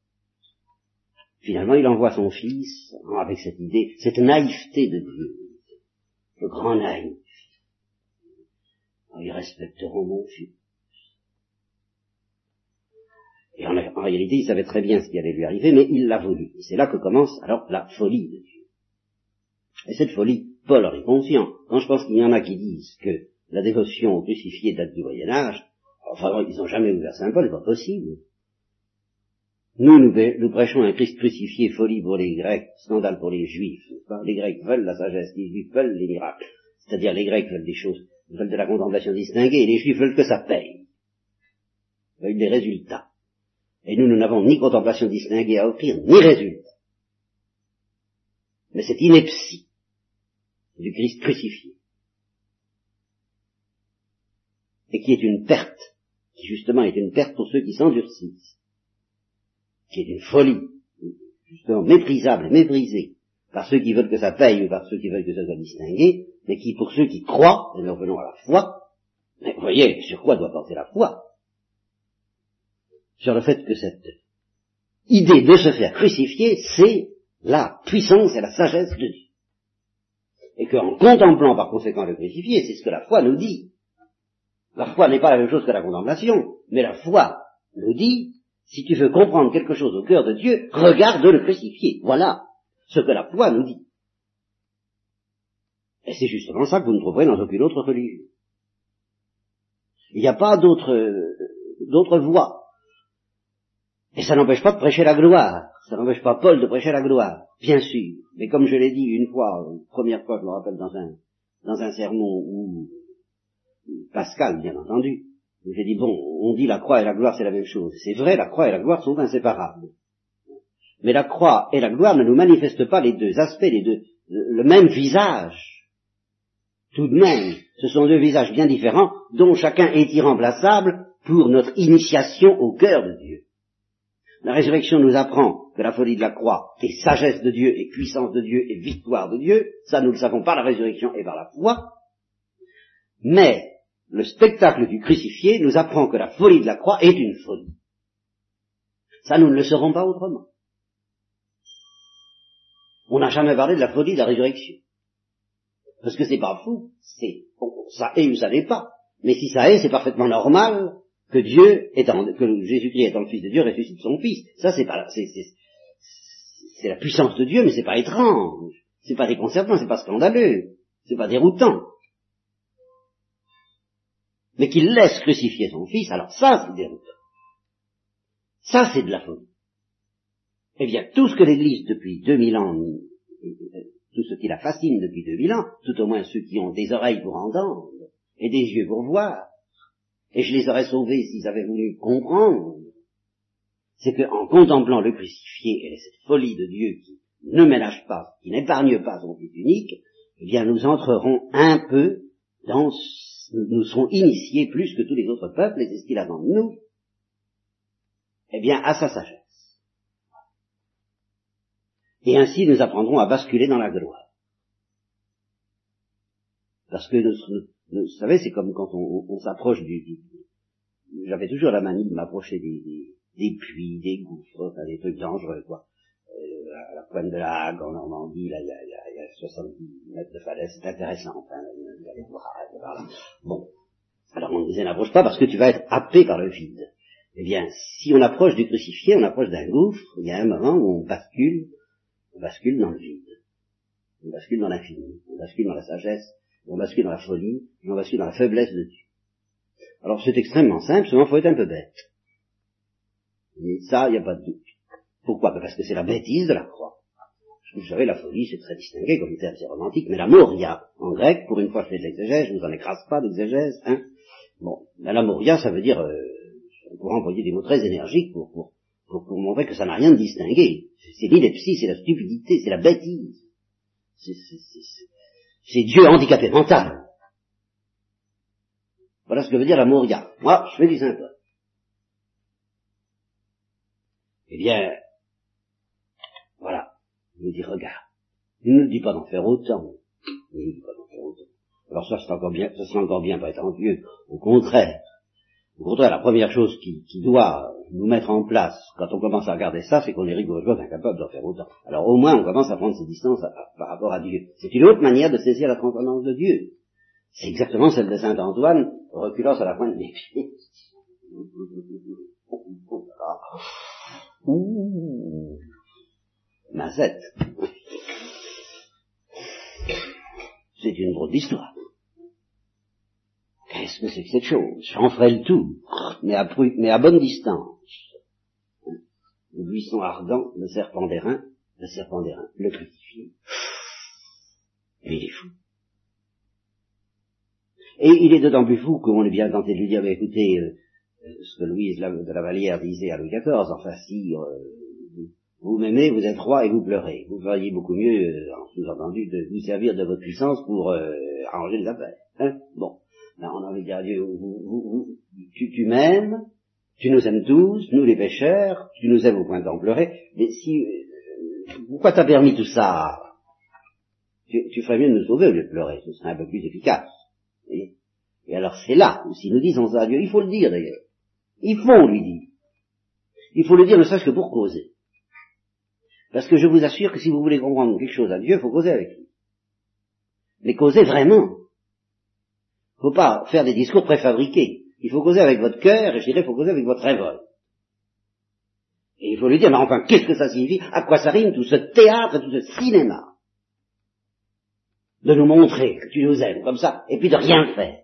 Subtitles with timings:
[1.41, 5.37] finalement, il envoie son fils avec cette idée, cette naïveté de Dieu,
[6.41, 7.19] le grand naïf.
[9.19, 10.62] Ils respecteront mon fils.
[13.59, 16.19] Et en, réalité, il savait très bien ce qui allait lui arriver, mais il l'a
[16.19, 16.53] voulu.
[16.57, 18.63] Et c'est là que commence alors la folie de Dieu.
[19.89, 21.49] Et cette folie, Paul en est conscient.
[21.69, 24.95] Quand je pense qu'il y en a qui disent que la dévotion au crucifié date
[24.95, 25.63] du Moyen Âge,
[26.11, 28.17] enfin, ils n'ont jamais ouvert Saint Paul, pas possible.
[29.79, 33.85] Nous, nous, prêchons un Christ crucifié, folie pour les Grecs, scandale pour les Juifs.
[34.25, 36.45] Les Grecs veulent la sagesse, les Juifs veulent les miracles.
[36.79, 40.17] C'est-à-dire les Grecs veulent des choses, veulent de la contemplation distinguée, et les Juifs veulent
[40.17, 40.87] que ça paye.
[42.21, 43.07] Veulent des résultats.
[43.85, 46.71] Et nous, nous n'avons ni contemplation distinguée à offrir, ni résultat.
[48.75, 49.67] Mais cette ineptie
[50.79, 51.75] du Christ crucifié,
[54.93, 55.81] et qui est une perte,
[56.35, 58.59] qui justement est une perte pour ceux qui s'endurcissent,
[59.91, 60.69] qui est une folie,
[61.47, 63.17] justement méprisable, méprisée,
[63.53, 65.57] par ceux qui veulent que ça paye ou par ceux qui veulent que ça soit
[65.57, 68.83] distingué, mais qui, pour ceux qui croient, et nous revenons à la foi,
[69.41, 71.32] mais vous voyez, sur quoi doit porter la foi
[73.23, 74.05] Sur le fait que cette
[75.07, 77.09] idée de se faire crucifier, c'est
[77.45, 79.29] la puissance et la sagesse de Dieu.
[80.57, 83.71] Et qu'en contemplant par conséquent le crucifié, c'est ce que la foi nous dit.
[84.75, 87.39] La foi n'est pas la même chose que la contemplation, mais la foi
[87.77, 92.01] nous dit si tu veux comprendre quelque chose au cœur de Dieu, regarde le crucifié.
[92.03, 92.43] Voilà
[92.89, 93.87] ce que la foi nous dit.
[96.07, 98.25] Et c'est justement ça que vous ne trouverez dans aucune autre religion.
[100.13, 100.93] Il n'y a pas d'autre,
[101.89, 102.62] d'autre voie.
[104.17, 105.65] Et ça n'empêche pas de prêcher la gloire.
[105.89, 107.45] Ça n'empêche pas Paul de prêcher la gloire.
[107.61, 108.17] Bien sûr.
[108.37, 111.13] Mais comme je l'ai dit une fois, une première fois, je me rappelle dans un,
[111.65, 112.89] dans un sermon où
[114.13, 115.25] Pascal, bien entendu,
[115.65, 117.95] j'ai dit, bon, on dit la croix et la gloire, c'est la même chose.
[118.05, 119.89] C'est vrai, la croix et la gloire sont inséparables.
[121.03, 124.03] Mais la croix et la gloire ne nous manifestent pas les deux aspects, les deux,
[124.29, 125.89] le même visage.
[126.95, 131.77] Tout de même, ce sont deux visages bien différents, dont chacun est irremplaçable pour notre
[131.77, 133.43] initiation au cœur de Dieu.
[134.45, 137.89] La résurrection nous apprend que la folie de la croix est sagesse de Dieu et
[137.91, 139.71] puissance de Dieu et victoire de Dieu.
[139.85, 141.93] Ça, nous le savons par la résurrection et par la foi.
[143.23, 143.63] Mais
[144.11, 147.75] le spectacle du crucifié nous apprend que la folie de la croix est une folie.
[149.25, 150.47] Ça, nous ne le saurons pas autrement.
[153.11, 154.75] On n'a jamais parlé de la folie de la résurrection.
[156.03, 157.45] Parce que c'est pas fou, c'est,
[157.97, 158.89] ça est ou ça n'est pas.
[159.23, 160.95] Mais si ça est, c'est parfaitement normal
[161.33, 164.47] que Dieu étant, que Jésus-Christ étant le Fils de Dieu ressuscite son Fils.
[164.59, 165.27] Ça, c'est pas, c'est,
[166.81, 168.75] c'est la puissance de Dieu, mais c'est pas étrange.
[169.03, 170.77] C'est pas déconcertant, c'est pas scandaleux.
[171.07, 171.83] C'est pas déroutant
[174.59, 177.03] mais qu'il laisse crucifier son fils, alors ça c'est déroutant.
[178.63, 179.49] Ça c'est de la folie.
[180.79, 182.75] Eh bien, tout ce que l'Église depuis 2000 ans,
[184.15, 186.93] tout ce qui la fascine depuis 2000 ans, tout au moins ceux qui ont des
[186.93, 187.91] oreilles pour entendre
[188.39, 189.37] et des yeux pour voir,
[190.35, 192.77] et je les aurais sauvés s'ils avaient voulu comprendre,
[193.97, 198.51] c'est qu'en contemplant le crucifié et cette folie de Dieu qui ne ménage pas, qui
[198.51, 200.03] n'épargne pas son fils unique,
[200.39, 202.23] eh bien nous entrerons un peu
[202.67, 202.91] dans
[203.53, 206.49] nous serons initiés plus que tous les autres peuples, et c'est ce qu'il attend de
[206.49, 206.79] nous,
[208.53, 209.81] eh bien, à sa sagesse.
[212.25, 214.31] Et ainsi nous apprendrons à basculer dans la gloire.
[216.91, 217.17] Parce que,
[218.01, 220.19] vous savez, c'est comme quand on, s'approche du,
[221.27, 222.83] J'avais toujours la manie de m'approcher des,
[223.37, 225.87] des, puits, des gouffres, des trucs dangereux, quoi.
[226.31, 230.15] Euh, la pointe de la Hague, en Normandie, là, il y a, y a, 70
[230.15, 231.61] mètres de falaise, c'est intéressant, enfin.
[233.45, 233.69] Bon.
[234.35, 236.91] Alors on ne disait n'approche pas parce que tu vas être happé par le vide.
[237.35, 240.47] Eh bien, si on approche du crucifié, on approche d'un gouffre, il y a un
[240.47, 241.69] moment où on bascule,
[242.35, 243.25] on bascule dans le vide.
[244.25, 246.27] On bascule dans l'infini, on bascule dans la sagesse,
[246.67, 249.05] on bascule dans la folie, on bascule dans la faiblesse de Dieu.
[250.03, 251.95] Alors c'est extrêmement simple, seulement faut être un peu bête.
[253.61, 254.63] Mais ça, il n'y a pas de doute.
[255.25, 255.53] Pourquoi?
[255.53, 256.99] Ben, Parce que c'est la bêtise de la croix.
[257.75, 261.13] Vous savez, la folie, c'est très distingué comme terme, c'est romantique, mais la moria, en
[261.13, 264.03] grec, pour une fois je fais de l'exégèse, je vous en écrase pas d'exégèse, hein.
[264.61, 266.13] Bon, la moria, ça veut dire, euh,
[266.91, 268.73] on pourrait employer des mots très énergiques pour, pour,
[269.09, 270.89] pour, montrer que ça n'a rien de distingué.
[271.19, 273.43] C'est l'ineptie, c'est la stupidité, c'est la bêtise.
[274.19, 274.35] C'est
[275.65, 277.07] Dieu handicapé mental.
[279.27, 280.31] Voilà ce que veut dire la moria.
[280.41, 281.17] Moi, je fais du saint
[284.49, 284.93] Eh bien,
[286.59, 286.93] voilà.
[287.39, 288.05] Il nous dit, regarde.
[288.63, 289.93] Il ne nous dit pas d'en faire autant.
[290.53, 291.45] Il ne dit pas d'en faire autant.
[291.91, 294.05] Alors ça, c'est encore bien, ça c'est encore bien prétentieux.
[294.29, 295.01] Au contraire.
[295.79, 299.49] Au contraire, la première chose qui, qui, doit nous mettre en place quand on commence
[299.49, 301.67] à regarder ça, c'est qu'on est rigoureusement incapable d'en faire autant.
[301.87, 303.45] Alors au moins, on commence à prendre ses distances
[303.79, 304.49] par rapport à Dieu.
[304.59, 306.73] C'est une autre manière de saisir la transcendance de Dieu.
[307.33, 310.53] C'est exactement celle de Saint Antoine, reculant sur la pointe des pieds.
[314.47, 315.59] Ouh,
[316.75, 317.23] Mazette.
[320.83, 321.73] C'est une drôle d'histoire.
[323.73, 324.85] Qu'est-ce que c'est que cette chose?
[324.93, 325.79] J'en ferai le tout,
[326.23, 327.79] mais à, bonne distance.
[329.55, 331.43] Le buisson ardent, le serpent d'airain,
[331.79, 333.33] le serpent d'airain, le crucifié.
[335.05, 335.49] Et il est fou.
[337.99, 340.59] Et il est d'autant plus fou qu'on est bien tenté de lui dire, mais écoutez,
[340.59, 340.77] euh,
[341.43, 344.41] ce que Louise de la Vallière disait à Louis XIV, enfin si euh,
[345.63, 347.27] vous m'aimez, vous êtes roi et vous pleurez.
[347.29, 351.13] Vous feriez beaucoup mieux, euh, en sous-entendu, de vous servir de votre puissance pour euh,
[351.53, 352.17] arranger les affaires.
[352.41, 352.59] Hein?
[352.77, 352.99] Bon,
[353.39, 354.25] là on a envie de dire à Dieu,
[355.55, 356.45] tu, tu m'aimes,
[356.99, 360.51] tu nous aimes tous, nous les pécheurs, tu nous aimes au point d'en pleurer, mais
[360.51, 360.87] si,
[361.89, 363.19] pourquoi t'as permis tout ça?
[364.49, 366.47] Tu, tu ferais mieux de nous sauver au lieu de pleurer, ce serait un peu
[366.47, 367.09] plus efficace.
[367.69, 367.95] Et,
[368.47, 370.71] et alors c'est là où si nous disons ça à Dieu, il faut le dire
[370.71, 371.01] d'ailleurs.
[371.63, 372.49] Il faut lui dire.
[373.55, 374.91] Il faut le dire ne serait-ce que pour causer.
[376.33, 378.61] Parce que je vous assure que si vous voulez comprendre quelque chose à Dieu, il
[378.61, 379.29] faut causer avec lui.
[380.63, 381.57] Mais causer vraiment.
[383.03, 384.85] Il ne faut pas faire des discours préfabriqués.
[385.01, 387.43] Il faut causer avec votre cœur, et je dirais, il faut causer avec votre révolte.
[389.19, 390.81] Et il faut lui dire, mais enfin, qu'est-ce que ça signifie?
[390.93, 393.35] À quoi ça rime tout ce théâtre, tout ce cinéma?
[395.25, 398.03] De nous montrer que tu nous aimes comme ça, et puis de rien faire.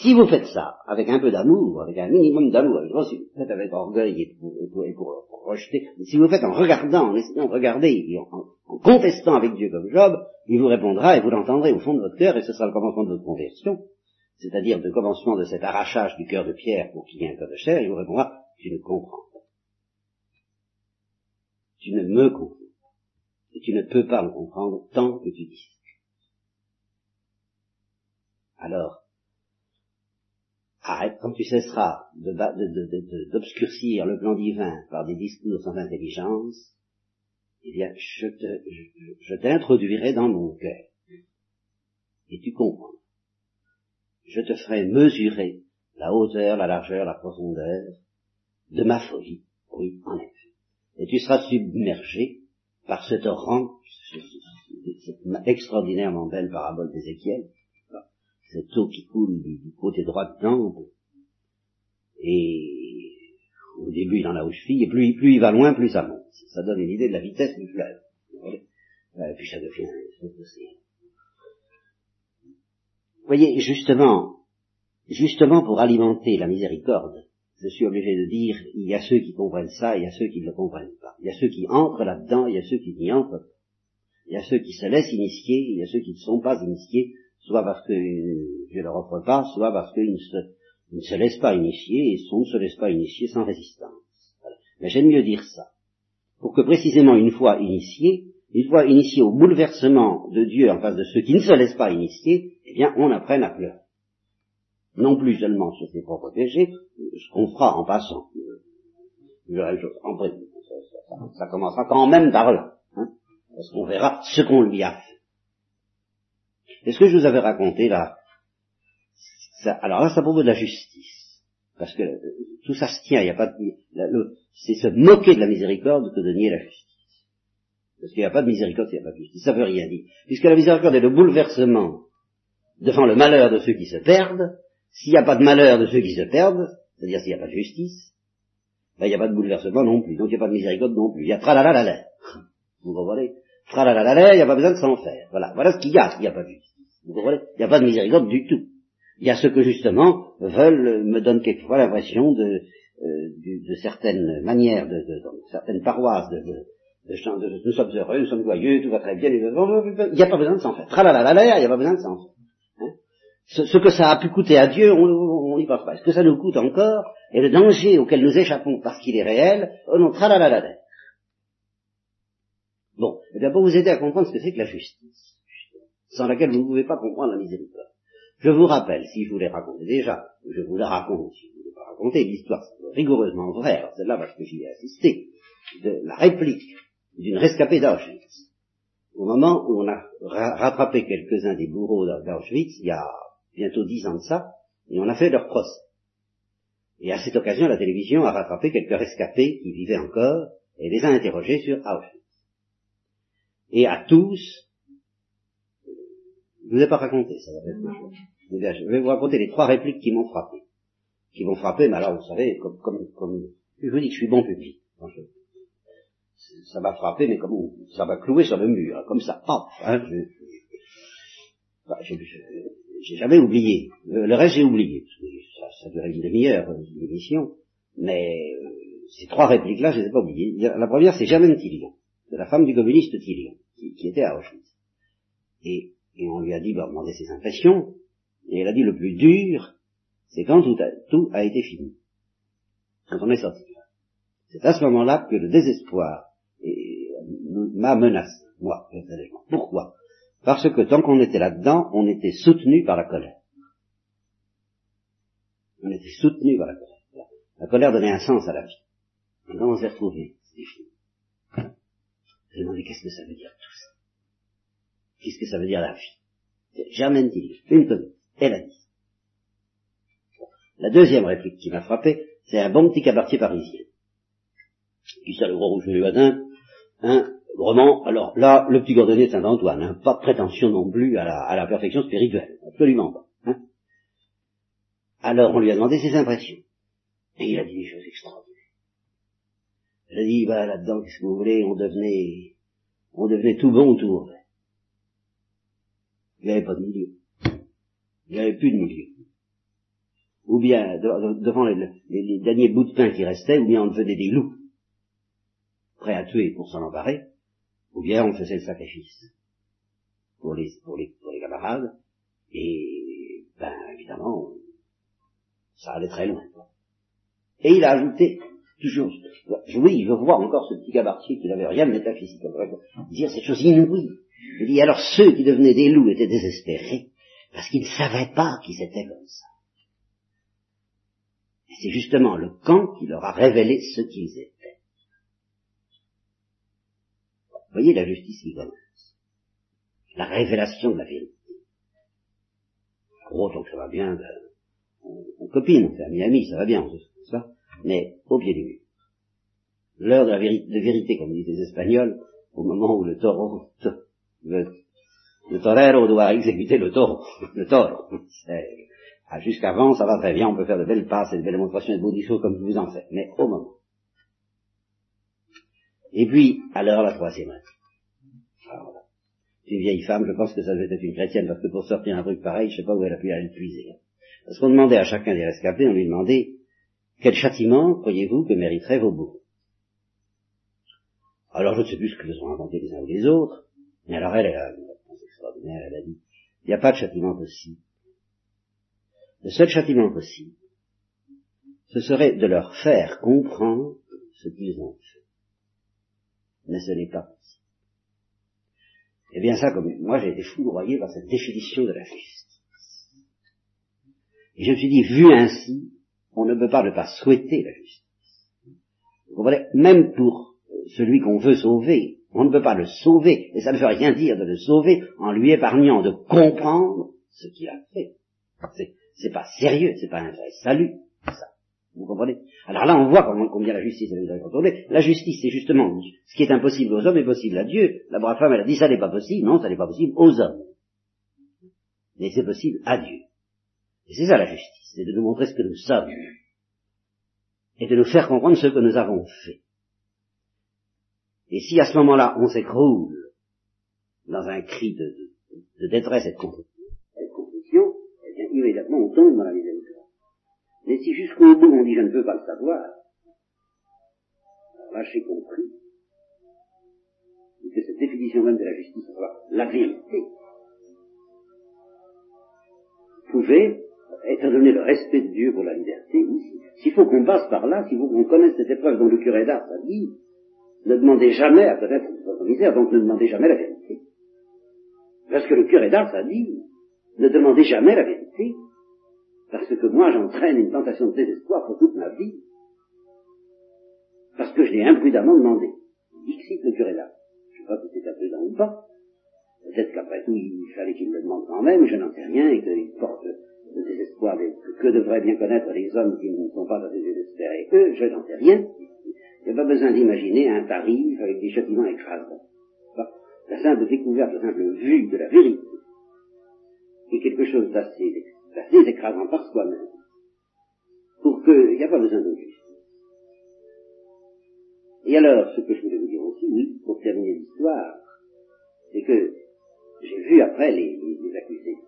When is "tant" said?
24.92-25.18, 250.82-251.02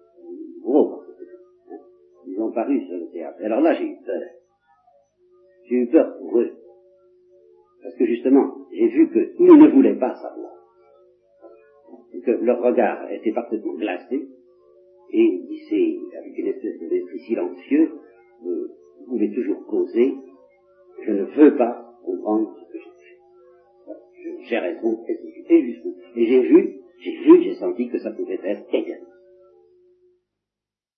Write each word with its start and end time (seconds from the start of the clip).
gros, 0.62 0.94
hein, 0.94 1.78
ils 2.26 2.40
ont 2.40 2.52
paru 2.52 2.80
sur 2.86 2.96
le 2.96 3.10
théâtre. 3.12 3.38
Alors 3.44 3.60
là, 3.60 3.74
j'ai 3.74 3.84
eu 3.84 3.96
peur. 4.02 4.22
J'ai 5.68 5.74
eu 5.74 5.86
peur 5.88 6.16
pour 6.16 6.40
eux. 6.40 6.59
Parce 7.82 7.94
que 7.96 8.04
justement, 8.06 8.66
j'ai 8.72 8.88
vu 8.88 9.10
qu'ils 9.10 9.46
ne 9.46 9.68
voulaient 9.68 9.98
pas 9.98 10.14
savoir. 10.14 10.52
que 12.24 12.30
leur 12.44 12.60
regard 12.60 13.10
était 13.10 13.32
parfaitement 13.32 13.74
glacé, 13.74 14.28
et 15.12 15.40
c'est 15.68 15.98
avec 16.18 16.38
une 16.38 16.46
espèce 16.48 16.78
d'esprit 16.78 17.18
silencieux, 17.20 17.90
euh, 18.46 18.68
vous 19.06 19.34
toujours 19.34 19.64
causer, 19.66 20.14
je 21.02 21.12
ne 21.12 21.24
veux 21.24 21.56
pas 21.56 21.94
comprendre 22.04 22.54
ce 22.54 22.72
que 22.72 22.78
j'ai 22.78 22.90
fait. 22.90 24.48
J'ai 24.48 24.58
raison, 24.58 24.98
et 25.08 25.62
jusqu'où. 25.62 25.94
Et 26.16 26.26
j'ai 26.26 26.40
vu, 26.42 26.80
j'ai 27.00 27.16
vu, 27.22 27.42
j'ai 27.42 27.54
senti 27.54 27.88
que 27.88 27.98
ça 27.98 28.10
pouvait 28.12 28.38
être 28.44 28.62
égal. 28.72 29.00